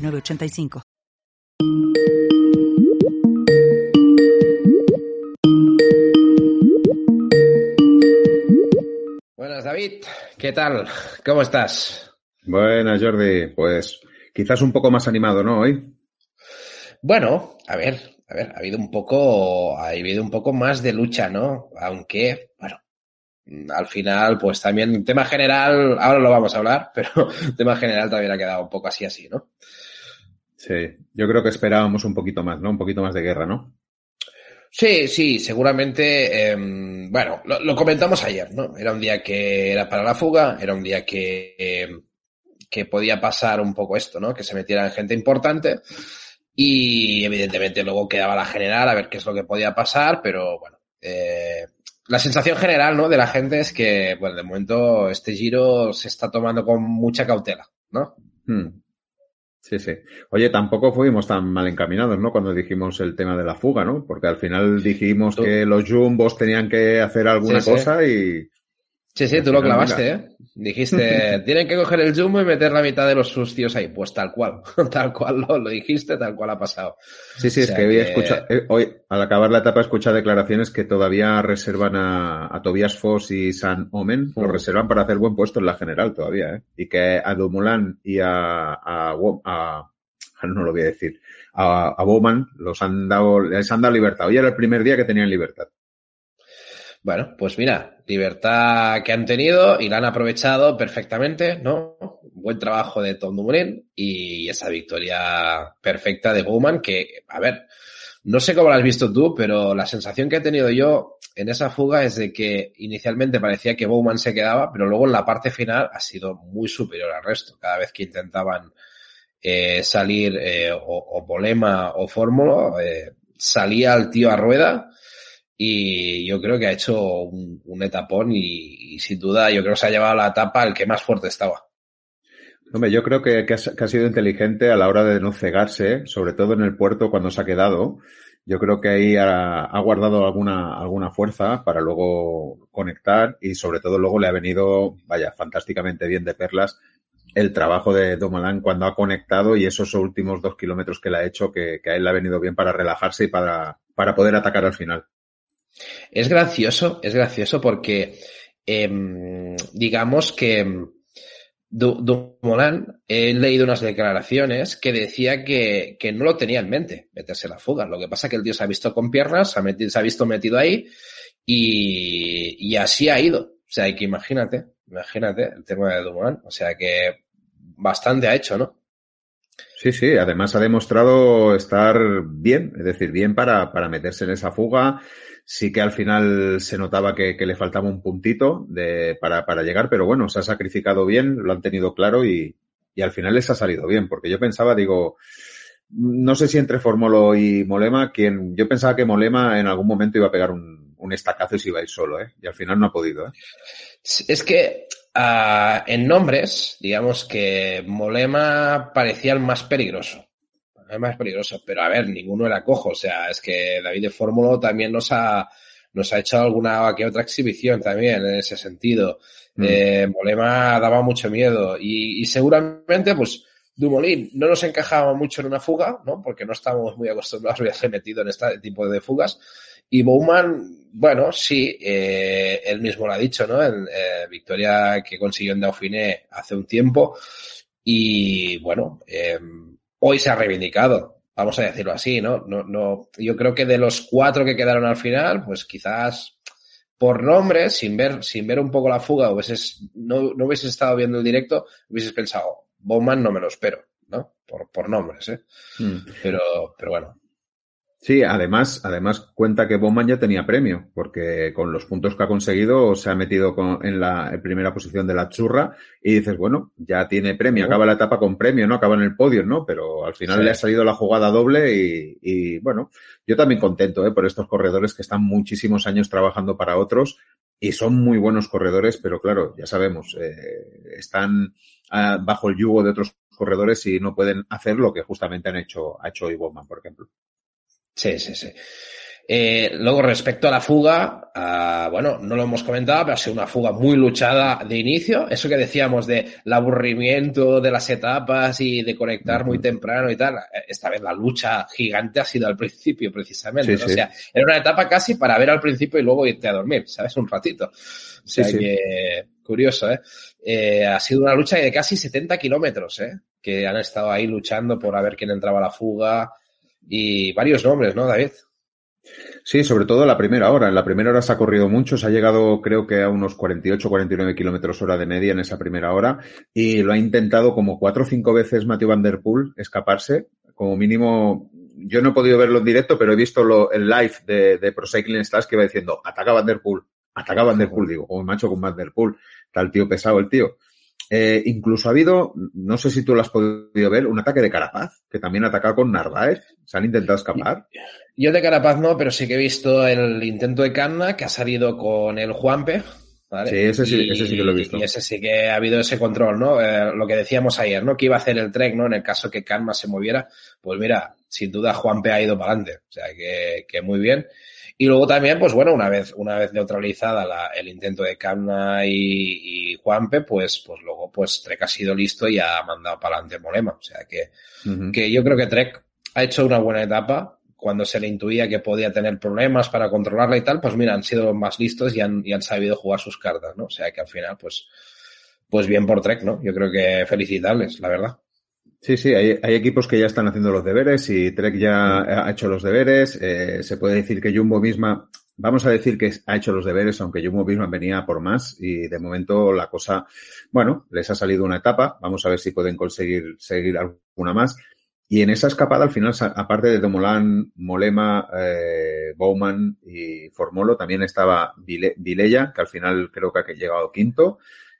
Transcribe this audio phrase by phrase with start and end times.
[0.00, 0.82] 985.
[9.36, 10.04] Buenas, David.
[10.38, 10.86] ¿Qué tal?
[11.24, 12.12] ¿Cómo estás?
[12.44, 13.48] Buenas, Jordi.
[13.48, 14.00] Pues
[14.34, 15.60] quizás un poco más animado, ¿no?
[15.60, 15.94] Hoy.
[17.02, 20.92] Bueno, a ver, a ver, ha habido un poco, ha habido un poco más de
[20.92, 21.70] lucha, ¿no?
[21.80, 22.80] Aunque, bueno,
[23.74, 28.32] al final, pues también tema general, ahora lo vamos a hablar, pero tema general también
[28.32, 29.50] ha quedado un poco así así, ¿no?
[30.60, 30.74] Sí,
[31.14, 32.68] yo creo que esperábamos un poquito más, ¿no?
[32.68, 33.72] Un poquito más de guerra, ¿no?
[34.70, 36.50] Sí, sí, seguramente.
[36.50, 36.54] Eh,
[37.10, 38.76] bueno, lo, lo, comentamos ayer, ¿no?
[38.76, 41.88] Era un día que era para la fuga, era un día que, eh,
[42.68, 44.34] que podía pasar un poco esto, ¿no?
[44.34, 45.80] Que se metiera gente importante.
[46.54, 50.58] Y evidentemente luego quedaba la general a ver qué es lo que podía pasar, pero
[50.58, 50.76] bueno.
[51.00, 51.64] Eh,
[52.08, 53.08] la sensación general, ¿no?
[53.08, 57.26] De la gente es que, bueno, de momento este giro se está tomando con mucha
[57.26, 58.14] cautela, ¿no?
[58.44, 58.68] Hmm.
[59.60, 59.92] Sí, sí.
[60.30, 62.32] Oye, tampoco fuimos tan mal encaminados, ¿no?
[62.32, 64.04] Cuando dijimos el tema de la fuga, ¿no?
[64.06, 68.48] Porque al final dijimos que los jumbos tenían que hacer alguna sí, cosa sí.
[69.14, 70.28] Sí, sí, tú lo clavaste, ¿eh?
[70.54, 73.88] Dijiste, tienen que coger el jumbo y meter la mitad de los sucios ahí.
[73.88, 76.96] Pues tal cual, tal cual lo, lo dijiste, tal cual ha pasado.
[77.36, 78.00] Sí, sí, o es que, que...
[78.00, 82.96] Escucha, eh, hoy, al acabar la etapa, escucha declaraciones que todavía reservan a, a Tobias
[82.96, 86.54] Foss y San Omen, uh lo reservan para hacer buen puesto en la general todavía,
[86.54, 86.62] ¿eh?
[86.76, 89.90] Y que a Dumoulin y a, a, a
[90.46, 91.20] no lo voy a decir,
[91.52, 94.28] a, a Bowman los han dado, les han dado libertad.
[94.28, 95.68] Hoy era el primer día que tenían libertad.
[97.02, 101.96] Bueno, pues mira, libertad que han tenido y la han aprovechado perfectamente, ¿no?
[102.32, 107.66] Buen trabajo de Tom Dumoulin y esa victoria perfecta de Bowman que, a ver,
[108.24, 111.48] no sé cómo la has visto tú, pero la sensación que he tenido yo en
[111.48, 115.24] esa fuga es de que inicialmente parecía que Bowman se quedaba, pero luego en la
[115.24, 117.56] parte final ha sido muy superior al resto.
[117.58, 118.74] Cada vez que intentaban
[119.40, 124.90] eh, salir eh, o, o Polema o Fórmula, eh, salía el tío a rueda
[125.62, 129.88] y yo creo que ha hecho un, etapón y, sin duda yo creo que se
[129.88, 131.66] ha llevado la etapa el que más fuerte estaba.
[132.72, 136.54] Hombre, yo creo que, ha, sido inteligente a la hora de no cegarse, sobre todo
[136.54, 137.98] en el puerto cuando se ha quedado.
[138.46, 143.98] Yo creo que ahí ha, guardado alguna, alguna fuerza para luego conectar y sobre todo
[143.98, 146.80] luego le ha venido, vaya, fantásticamente bien de perlas
[147.34, 151.24] el trabajo de Domalán cuando ha conectado y esos últimos dos kilómetros que le ha
[151.26, 154.34] hecho que, que a él le ha venido bien para relajarse y para, para poder
[154.34, 155.04] atacar al final.
[156.10, 158.18] Es gracioso, es gracioso porque
[158.66, 160.64] eh, digamos que
[161.70, 167.48] Dumoulin, he leído unas declaraciones que decía que, que, no lo tenía en mente meterse
[167.48, 167.86] la fuga.
[167.86, 170.26] Lo que pasa es que el tío se ha visto con piernas, se ha, visto
[170.26, 170.88] metido ahí
[171.46, 173.40] y, y, así ha ido.
[173.40, 176.38] O sea, que imagínate, imagínate el tema de Dumoulin.
[176.44, 178.76] O sea que bastante ha hecho, ¿no?
[179.76, 184.50] Sí, sí, además ha demostrado estar bien, es decir, bien para, para meterse en esa
[184.50, 185.00] fuga
[185.52, 190.06] sí que al final se notaba que, le faltaba un puntito de, para, llegar, pero
[190.06, 192.54] bueno, se ha sacrificado bien, lo han tenido claro y,
[193.02, 195.16] al final les ha salido bien, porque yo pensaba, digo,
[195.88, 200.18] no sé si entre Formolo y Molema, quien, yo pensaba que Molema en algún momento
[200.18, 200.78] iba a pegar un,
[201.10, 202.32] estacazo y iba a ir solo, ¿eh?
[202.40, 203.32] Y al final no ha podido, ¿eh?
[204.28, 210.29] Es que uh, en nombres, digamos que Molema parecía el más peligroso
[210.98, 211.62] más peligroso.
[211.64, 212.90] Pero a ver, ninguno era cojo.
[212.90, 215.48] O sea, es que David de Fórmula también nos ha,
[215.92, 219.18] nos ha hecho alguna que otra exhibición también en ese sentido.
[219.56, 219.64] Mm.
[219.68, 223.44] Eh, Molema daba mucho miedo y, y, seguramente, pues,
[223.80, 226.20] Dumoulin no nos encajaba mucho en una fuga, ¿no?
[226.22, 229.38] Porque no estábamos muy acostumbrados a verse metido en este tipo de fugas.
[229.88, 233.62] Y Bowman, bueno, sí, eh, él mismo lo ha dicho, ¿no?
[233.62, 237.16] En eh, victoria que consiguió en Dauphiné hace un tiempo.
[237.82, 239.38] Y bueno, eh,
[240.00, 242.44] hoy se ha reivindicado, vamos a decirlo así, ¿no?
[242.46, 246.38] No, no, yo creo que de los cuatro que quedaron al final, pues quizás
[246.98, 250.96] por nombre, sin ver, sin ver un poco la fuga, hubieses, no, no hubieses estado
[250.96, 254.34] viendo el directo, hubieses pensado, Bowman no me lo espero, ¿no?
[254.46, 255.40] Por, por nombres, ¿eh?
[255.78, 255.98] Mm.
[256.22, 256.40] Pero,
[256.76, 257.19] pero bueno.
[258.02, 262.28] Sí, además, además cuenta que Bowman ya tenía premio, porque con los puntos que ha
[262.28, 267.06] conseguido se ha metido en la primera posición de la churra y dices, bueno, ya
[267.06, 268.76] tiene premio, acaba la etapa con premio, ¿no?
[268.76, 269.66] Acaba en el podio, ¿no?
[269.66, 272.90] Pero al final le ha salido la jugada doble y, y, bueno,
[273.26, 274.12] yo también contento, ¿eh?
[274.12, 277.18] Por estos corredores que están muchísimos años trabajando para otros
[277.60, 281.52] y son muy buenos corredores, pero claro, ya sabemos, eh, están
[281.90, 285.56] ah, bajo el yugo de otros corredores y no pueden hacer lo que justamente han
[285.56, 287.10] hecho, ha hecho hoy Bowman, por ejemplo.
[288.00, 288.48] Sí, sí, sí.
[289.28, 293.34] Eh, luego, respecto a la fuga, uh, bueno, no lo hemos comentado, pero ha sido
[293.34, 295.28] una fuga muy luchada de inicio.
[295.28, 300.16] Eso que decíamos de el aburrimiento de las etapas y de conectar muy temprano y
[300.16, 300.36] tal.
[300.66, 303.76] Esta vez la lucha gigante ha sido al principio, precisamente.
[303.76, 303.84] ¿no?
[303.84, 306.84] O sea, era una etapa casi para ver al principio y luego irte a dormir,
[306.88, 307.14] ¿sabes?
[307.18, 307.66] Un ratito.
[307.66, 310.00] O sea que, curioso, ¿eh?
[310.42, 310.86] ¿eh?
[310.86, 313.20] Ha sido una lucha de casi 70 kilómetros, ¿eh?
[313.40, 316.32] Que han estado ahí luchando por a ver quién entraba a la fuga
[316.92, 318.32] y varios nombres, ¿no, David?
[319.44, 320.68] Sí, sobre todo la primera hora.
[320.68, 323.36] En la primera hora se ha corrido mucho, se ha llegado creo que a unos
[323.36, 326.18] 48, 49 kilómetros hora de media en esa primera hora
[326.52, 330.26] y lo ha intentado como cuatro o cinco veces Matthew Van Der Poel escaparse.
[330.52, 334.14] Como mínimo, yo no he podido verlo en directo, pero he visto lo, el live
[334.26, 336.82] de, de Pro Cycling Stars que va diciendo, ataca Van Der Poel,
[337.14, 339.14] ataca Van Der Poel, digo, como macho con Van Der Poel,
[339.52, 340.56] tal tío pesado el tío.
[341.12, 344.48] Eh, incluso ha habido, no sé si tú lo has podido ver, un ataque de
[344.48, 346.40] Carapaz, que también ha atacado con Narváez.
[346.64, 347.66] Se han intentado escapar.
[348.16, 351.28] Yo de Carapaz no, pero sí que he visto el intento de Canna, que ha
[351.28, 352.82] salido con el Juanpe.
[353.46, 354.76] Sí, ese sí, ese sí que lo he visto.
[354.76, 356.60] Y ese sí que ha habido ese control, ¿no?
[356.60, 357.96] Eh, lo que decíamos ayer, ¿no?
[357.96, 358.86] Que iba a hacer el trek, ¿no?
[358.86, 360.28] En el caso que Canma se moviera.
[360.60, 362.78] Pues mira, sin duda Juanpe ha ido para adelante.
[362.88, 364.26] O sea, que, que muy bien.
[364.76, 368.86] Y luego también, pues bueno, una vez, una vez neutralizada la, el intento de Kamna
[368.86, 373.16] y, y, Juanpe, pues, pues luego pues Trek ha sido listo y ha mandado para
[373.16, 373.72] adelante Molema.
[373.72, 374.30] O sea que,
[374.66, 374.92] uh -huh.
[374.92, 375.82] que yo creo que Trek
[376.14, 377.36] ha hecho una buena etapa.
[377.56, 381.02] Cuando se le intuía que podía tener problemas para controlarla y tal, pues mira, han
[381.02, 383.64] sido más listos y han, y han sabido jugar sus cartas, ¿no?
[383.64, 384.66] O sea que al final, pues,
[385.46, 386.40] pues bien por Trek, ¿no?
[386.42, 388.16] Yo creo que felicitarles, la verdad.
[388.80, 392.30] Sí, sí, hay, hay, equipos que ya están haciendo los deberes y Trek ya ha
[392.30, 393.18] hecho los deberes.
[393.20, 397.00] Eh, se puede decir que Jumbo misma, vamos a decir que ha hecho los deberes,
[397.00, 400.06] aunque Jumbo misma venía por más y de momento la cosa,
[400.50, 401.98] bueno, les ha salido una etapa.
[402.00, 404.56] Vamos a ver si pueden conseguir seguir alguna más.
[405.08, 411.02] Y en esa escapada, al final, aparte de Domolán, Molema, eh, Bowman y Formolo, también
[411.02, 414.38] estaba Vilella, que al final creo que ha llegado quinto.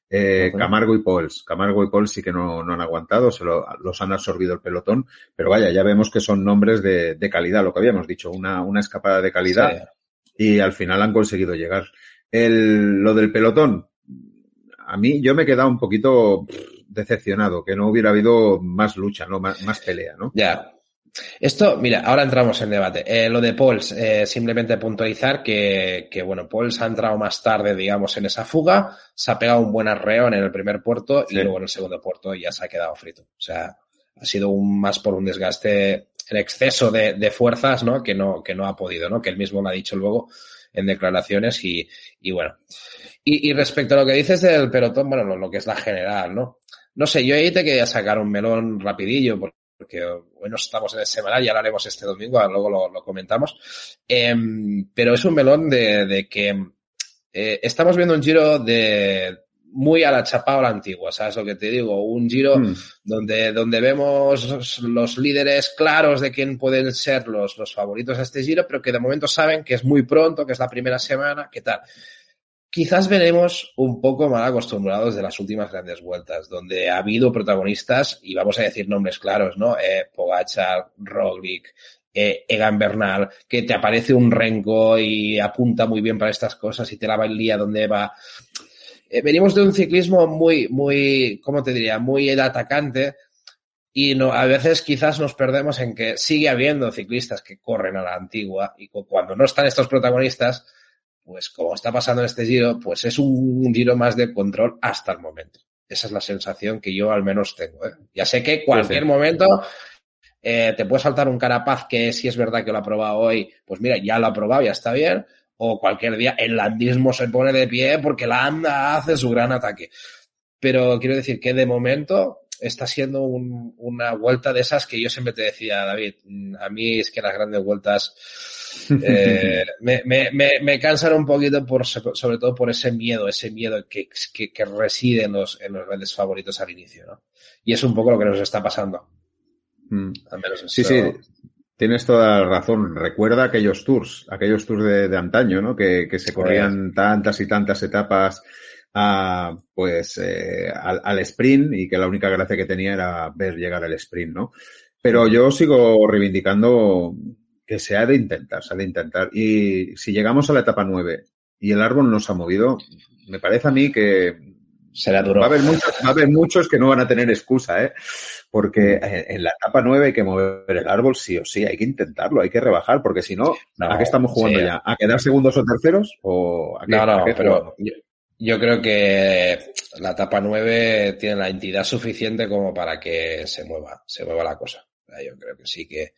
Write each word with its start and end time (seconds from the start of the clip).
Eh, 0.08 0.52
Camargo 0.56 0.94
y 0.94 1.02
Pauls. 1.02 1.42
Camargo 1.44 1.82
y 1.82 1.90
Pauls 1.90 2.12
sí 2.12 2.22
que 2.22 2.32
no, 2.32 2.62
no 2.62 2.72
han 2.72 2.80
aguantado, 2.80 3.32
se 3.32 3.44
lo, 3.44 3.66
los 3.82 4.00
han 4.02 4.12
absorbido 4.12 4.54
el 4.54 4.60
pelotón, 4.60 5.06
pero 5.34 5.50
vaya, 5.50 5.70
ya 5.70 5.82
vemos 5.82 6.10
que 6.10 6.20
son 6.20 6.44
nombres 6.44 6.82
de, 6.82 7.14
de 7.14 7.30
calidad, 7.30 7.64
lo 7.64 7.72
que 7.72 7.78
habíamos 7.80 8.06
dicho, 8.06 8.30
una, 8.30 8.60
una 8.60 8.80
escapada 8.80 9.20
de 9.22 9.32
calidad 9.32 9.70
sí. 9.70 9.99
Y 10.40 10.58
al 10.58 10.72
final 10.72 11.02
han 11.02 11.12
conseguido 11.12 11.54
llegar. 11.54 11.84
El, 12.30 13.02
lo 13.02 13.12
del 13.12 13.30
pelotón, 13.30 13.86
a 14.86 14.96
mí 14.96 15.20
yo 15.20 15.34
me 15.34 15.42
he 15.42 15.46
quedado 15.46 15.68
un 15.68 15.78
poquito 15.78 16.46
decepcionado, 16.88 17.62
que 17.62 17.76
no 17.76 17.88
hubiera 17.88 18.08
habido 18.08 18.58
más 18.58 18.96
lucha, 18.96 19.26
¿no? 19.26 19.38
Más, 19.38 19.62
más 19.64 19.80
pelea, 19.80 20.14
¿no? 20.18 20.32
Ya, 20.34 20.72
esto, 21.38 21.76
mira, 21.76 22.00
ahora 22.00 22.22
entramos 22.22 22.58
en 22.62 22.70
debate. 22.70 23.04
Eh, 23.06 23.28
lo 23.28 23.42
de 23.42 23.52
Pauls, 23.52 23.92
eh, 23.92 24.24
simplemente 24.26 24.78
puntualizar 24.78 25.42
que, 25.42 26.08
que, 26.10 26.22
bueno, 26.22 26.48
Pauls 26.48 26.80
ha 26.80 26.86
entrado 26.86 27.18
más 27.18 27.42
tarde, 27.42 27.76
digamos, 27.76 28.16
en 28.16 28.24
esa 28.24 28.46
fuga, 28.46 28.96
se 29.14 29.30
ha 29.30 29.38
pegado 29.38 29.60
un 29.60 29.70
buen 29.70 29.88
arreo 29.88 30.28
en 30.28 30.34
el 30.34 30.50
primer 30.50 30.82
puerto 30.82 31.26
sí. 31.28 31.36
y 31.36 31.42
luego 31.42 31.58
en 31.58 31.64
el 31.64 31.68
segundo 31.68 32.00
puerto 32.00 32.34
ya 32.34 32.50
se 32.50 32.64
ha 32.64 32.68
quedado 32.68 32.94
frito. 32.94 33.24
O 33.24 33.40
sea, 33.40 33.76
ha 34.16 34.24
sido 34.24 34.48
un, 34.48 34.80
más 34.80 35.00
por 35.00 35.12
un 35.12 35.26
desgaste 35.26 36.08
en 36.30 36.36
exceso 36.36 36.90
de, 36.90 37.30
fuerzas, 37.30 37.82
¿no? 37.82 38.02
Que 38.02 38.14
no, 38.14 38.42
que 38.42 38.54
no 38.54 38.66
ha 38.66 38.76
podido, 38.76 39.10
¿no? 39.10 39.20
Que 39.20 39.30
él 39.30 39.36
mismo 39.36 39.60
lo 39.60 39.68
ha 39.68 39.72
dicho 39.72 39.96
luego 39.96 40.30
en 40.72 40.86
declaraciones 40.86 41.62
y, 41.64 41.88
y 42.20 42.30
bueno. 42.30 42.56
Y, 43.24 43.52
respecto 43.52 43.94
a 43.94 43.98
lo 43.98 44.06
que 44.06 44.14
dices 44.14 44.40
del 44.40 44.70
pelotón, 44.70 45.10
bueno, 45.10 45.36
lo, 45.36 45.50
que 45.50 45.58
es 45.58 45.66
la 45.66 45.76
general, 45.76 46.34
¿no? 46.34 46.58
No 46.94 47.06
sé, 47.06 47.24
yo 47.24 47.34
ahí 47.34 47.50
te 47.50 47.64
quería 47.64 47.86
sacar 47.86 48.18
un 48.18 48.30
melón 48.30 48.80
rapidillo 48.80 49.38
porque 49.76 50.02
bueno, 50.38 50.56
estamos 50.56 50.92
en 50.94 51.00
el 51.00 51.06
semanal, 51.06 51.42
ya 51.42 51.52
lo 51.52 51.58
haremos 51.58 51.84
este 51.86 52.06
domingo, 52.06 52.42
luego 52.48 52.88
lo, 52.88 53.02
comentamos. 53.02 53.98
Eh, 54.06 54.34
pero 54.94 55.14
es 55.14 55.24
un 55.24 55.34
melón 55.34 55.68
de, 55.68 56.06
de 56.06 56.28
que 56.28 56.54
eh, 57.32 57.60
estamos 57.62 57.96
viendo 57.96 58.14
un 58.14 58.22
giro 58.22 58.58
de 58.58 59.38
muy 59.72 60.04
a 60.04 60.10
la 60.10 60.22
chapa 60.22 60.56
o 60.56 60.62
la 60.62 60.68
antigua, 60.68 61.12
¿sabes 61.12 61.36
lo 61.36 61.44
que 61.44 61.54
te 61.54 61.70
digo? 61.70 62.04
Un 62.04 62.28
giro 62.28 62.58
mm. 62.58 62.74
donde, 63.04 63.52
donde 63.52 63.80
vemos 63.80 64.80
los 64.82 65.18
líderes 65.18 65.74
claros 65.76 66.20
de 66.20 66.30
quién 66.30 66.58
pueden 66.58 66.92
ser 66.92 67.28
los, 67.28 67.56
los 67.58 67.74
favoritos 67.74 68.18
a 68.18 68.22
este 68.22 68.42
giro, 68.42 68.66
pero 68.66 68.82
que 68.82 68.92
de 68.92 69.00
momento 69.00 69.26
saben 69.26 69.64
que 69.64 69.74
es 69.74 69.84
muy 69.84 70.02
pronto, 70.02 70.44
que 70.46 70.52
es 70.52 70.58
la 70.58 70.68
primera 70.68 70.98
semana, 70.98 71.48
¿qué 71.50 71.60
tal? 71.60 71.80
Quizás 72.72 73.08
veremos 73.08 73.72
un 73.76 74.00
poco 74.00 74.28
mal 74.28 74.44
acostumbrados 74.44 75.16
de 75.16 75.22
las 75.22 75.40
últimas 75.40 75.72
grandes 75.72 76.00
vueltas, 76.00 76.48
donde 76.48 76.88
ha 76.88 76.98
habido 76.98 77.32
protagonistas, 77.32 78.20
y 78.22 78.34
vamos 78.34 78.60
a 78.60 78.62
decir 78.62 78.88
nombres 78.88 79.18
claros, 79.18 79.56
¿no? 79.56 79.76
Eh, 79.76 80.08
Pogachar, 80.14 80.92
Roglic, 80.98 81.74
eh, 82.14 82.44
Egan 82.46 82.78
Bernal, 82.78 83.28
que 83.48 83.62
te 83.62 83.74
aparece 83.74 84.14
un 84.14 84.30
renco 84.30 84.98
y 84.98 85.40
apunta 85.40 85.86
muy 85.86 86.00
bien 86.00 86.18
para 86.18 86.30
estas 86.30 86.54
cosas 86.56 86.90
y 86.92 86.96
te 86.96 87.06
la 87.06 87.18
día 87.26 87.56
donde 87.56 87.86
va. 87.86 88.12
Eh, 89.10 89.20
venimos 89.20 89.54
de 89.54 89.62
un 89.62 89.74
ciclismo 89.74 90.26
muy, 90.26 90.68
muy, 90.68 91.40
¿cómo 91.44 91.62
te 91.62 91.74
diría? 91.74 91.98
Muy 91.98 92.30
atacante, 92.30 93.16
y 93.92 94.14
no, 94.14 94.32
a 94.32 94.46
veces 94.46 94.82
quizás 94.82 95.18
nos 95.18 95.34
perdemos 95.34 95.80
en 95.80 95.94
que 95.94 96.16
sigue 96.16 96.48
habiendo 96.48 96.92
ciclistas 96.92 97.42
que 97.42 97.58
corren 97.58 97.96
a 97.96 98.02
la 98.02 98.14
antigua 98.14 98.74
y 98.78 98.88
cuando 98.88 99.34
no 99.34 99.44
están 99.44 99.66
estos 99.66 99.88
protagonistas, 99.88 100.64
pues 101.24 101.50
como 101.50 101.74
está 101.74 101.90
pasando 101.90 102.22
en 102.22 102.26
este 102.26 102.46
giro, 102.46 102.78
pues 102.78 103.04
es 103.04 103.18
un 103.18 103.72
giro 103.74 103.96
más 103.96 104.14
de 104.16 104.32
control 104.32 104.78
hasta 104.80 105.12
el 105.12 105.18
momento. 105.18 105.60
Esa 105.88 106.06
es 106.06 106.12
la 106.12 106.20
sensación 106.20 106.80
que 106.80 106.94
yo 106.94 107.10
al 107.10 107.24
menos 107.24 107.56
tengo. 107.56 107.84
¿eh? 107.84 107.92
Ya 108.14 108.24
sé 108.24 108.44
que 108.44 108.64
cualquier 108.64 109.00
sí, 109.00 109.06
sí. 109.06 109.08
momento 109.08 109.62
eh, 110.40 110.72
te 110.76 110.86
puede 110.86 111.02
saltar 111.02 111.28
un 111.28 111.38
carapaz 111.38 111.86
que 111.88 112.12
si 112.12 112.28
es 112.28 112.36
verdad 112.36 112.64
que 112.64 112.70
lo 112.70 112.78
ha 112.78 112.82
probado 112.82 113.18
hoy, 113.18 113.52
pues 113.64 113.80
mira, 113.80 113.96
ya 113.98 114.20
lo 114.20 114.28
ha 114.28 114.32
probado, 114.32 114.62
ya 114.62 114.70
está 114.70 114.92
bien. 114.92 115.26
O 115.62 115.78
cualquier 115.78 116.16
día 116.16 116.34
el 116.38 116.56
landismo 116.56 117.12
se 117.12 117.28
pone 117.28 117.52
de 117.52 117.68
pie 117.68 117.98
porque 117.98 118.26
la 118.26 118.46
anda 118.46 118.96
hace 118.96 119.16
su 119.16 119.28
gran 119.28 119.52
ataque. 119.52 119.90
Pero 120.58 120.98
quiero 120.98 121.16
decir 121.16 121.38
que 121.38 121.52
de 121.52 121.66
momento 121.66 122.40
está 122.60 122.86
siendo 122.86 123.22
un, 123.22 123.74
una 123.78 124.14
vuelta 124.14 124.52
de 124.52 124.60
esas 124.60 124.86
que 124.86 125.00
yo 125.00 125.08
siempre 125.08 125.32
te 125.32 125.42
decía, 125.42 125.84
David, 125.84 126.14
a 126.60 126.68
mí 126.68 127.00
es 127.00 127.10
que 127.10 127.22
las 127.22 127.32
grandes 127.32 127.62
vueltas 127.62 128.14
eh, 129.02 129.64
me, 129.80 130.02
me, 130.04 130.30
me, 130.32 130.50
me, 130.62 130.78
cansan 130.78 131.14
un 131.14 131.26
poquito 131.26 131.64
por, 131.64 131.86
sobre 131.86 132.38
todo 132.38 132.54
por 132.54 132.70
ese 132.70 132.92
miedo, 132.92 133.28
ese 133.28 133.50
miedo 133.50 133.86
que, 133.88 134.08
que, 134.32 134.52
que, 134.52 134.64
reside 134.64 135.24
en 135.24 135.32
los, 135.32 135.60
en 135.60 135.72
los 135.72 135.86
grandes 135.86 136.14
favoritos 136.14 136.60
al 136.60 136.70
inicio, 136.70 137.06
¿no? 137.06 137.22
Y 137.64 137.72
es 137.72 137.82
un 137.82 137.94
poco 137.94 138.10
lo 138.10 138.18
que 138.18 138.24
nos 138.26 138.40
está 138.40 138.62
pasando. 138.62 139.08
Mm. 139.90 140.12
Al 140.30 140.40
menos 140.40 140.64
sí, 140.68 140.84
sí. 140.84 141.02
Tienes 141.80 142.04
toda 142.04 142.40
la 142.40 142.44
razón. 142.46 142.94
Recuerda 142.94 143.44
aquellos 143.44 143.86
tours, 143.86 144.26
aquellos 144.28 144.66
tours 144.66 144.84
de, 144.84 145.16
antaño, 145.16 145.62
¿no? 145.62 145.74
Que, 145.74 146.10
se 146.18 146.34
corrían 146.34 146.92
tantas 146.92 147.40
y 147.40 147.48
tantas 147.48 147.82
etapas 147.82 148.42
a, 148.92 149.56
pues, 149.72 150.18
eh, 150.18 150.70
al, 150.70 151.18
sprint 151.20 151.72
y 151.72 151.88
que 151.88 151.96
la 151.96 152.06
única 152.06 152.28
gracia 152.28 152.54
que 152.54 152.66
tenía 152.66 152.92
era 152.92 153.32
ver 153.34 153.56
llegar 153.56 153.82
el 153.82 153.94
sprint, 153.94 154.34
¿no? 154.34 154.52
Pero 155.00 155.26
yo 155.26 155.50
sigo 155.50 156.06
reivindicando 156.06 157.14
que 157.64 157.78
se 157.78 157.96
ha 157.96 158.04
de 158.04 158.16
intentar, 158.16 158.62
se 158.62 158.74
ha 158.74 158.76
de 158.76 158.84
intentar. 158.84 159.30
Y 159.32 159.96
si 159.96 160.12
llegamos 160.12 160.50
a 160.50 160.52
la 160.52 160.60
etapa 160.60 160.84
9 160.84 161.24
y 161.60 161.72
el 161.72 161.80
árbol 161.80 162.10
no 162.10 162.20
se 162.20 162.30
ha 162.30 162.34
movido, 162.34 162.76
me 163.26 163.40
parece 163.40 163.68
a 163.68 163.70
mí 163.70 163.90
que 163.90 164.49
será 164.92 165.22
duro. 165.22 165.40
Va 165.40 165.46
a 165.46 165.48
haber 165.48 165.62
muchos, 165.62 165.94
va 166.04 166.08
a 166.08 166.12
haber 166.12 166.28
muchos 166.28 166.68
que 166.68 166.78
no 166.78 166.88
van 166.88 167.00
a 167.00 167.08
tener 167.08 167.28
excusa, 167.30 167.84
¿eh? 167.84 167.92
Porque 168.50 168.98
en 169.00 169.42
la 169.44 169.50
etapa 169.50 169.80
9 169.80 170.06
hay 170.06 170.12
que 170.12 170.24
mover 170.24 170.64
el 170.68 170.88
árbol 170.88 171.14
sí 171.14 171.38
o 171.38 171.44
sí, 171.44 171.64
hay 171.64 171.76
que 171.76 171.84
intentarlo, 171.84 172.40
hay 172.40 172.50
que 172.50 172.60
rebajar, 172.60 173.02
porque 173.02 173.22
si 173.22 173.36
no, 173.36 173.54
¿a 173.80 173.96
qué 173.96 174.02
estamos 174.02 174.32
jugando 174.32 174.60
ya? 174.60 174.82
¿A 174.84 174.96
quedar 174.96 175.20
segundos 175.20 175.56
o 175.56 175.64
terceros? 175.64 176.18
¿O 176.22 176.78
a 176.80 176.86
qué, 176.86 176.92
no, 176.92 177.06
no, 177.06 177.24
pero 177.24 177.76
yo, 178.38 178.58
creo 178.58 178.82
que 178.82 179.72
la 179.98 180.10
etapa 180.10 180.40
9 180.40 181.12
tiene 181.14 181.36
la 181.36 181.48
entidad 181.48 181.84
suficiente 181.84 182.48
como 182.48 182.74
para 182.74 182.98
que 182.98 183.46
se 183.46 183.64
mueva, 183.64 184.02
se 184.06 184.24
mueva 184.24 184.42
la 184.42 184.58
cosa. 184.58 184.84
Yo 185.08 185.36
creo 185.38 185.56
que 185.56 185.66
sí 185.66 185.86
que, 185.86 186.14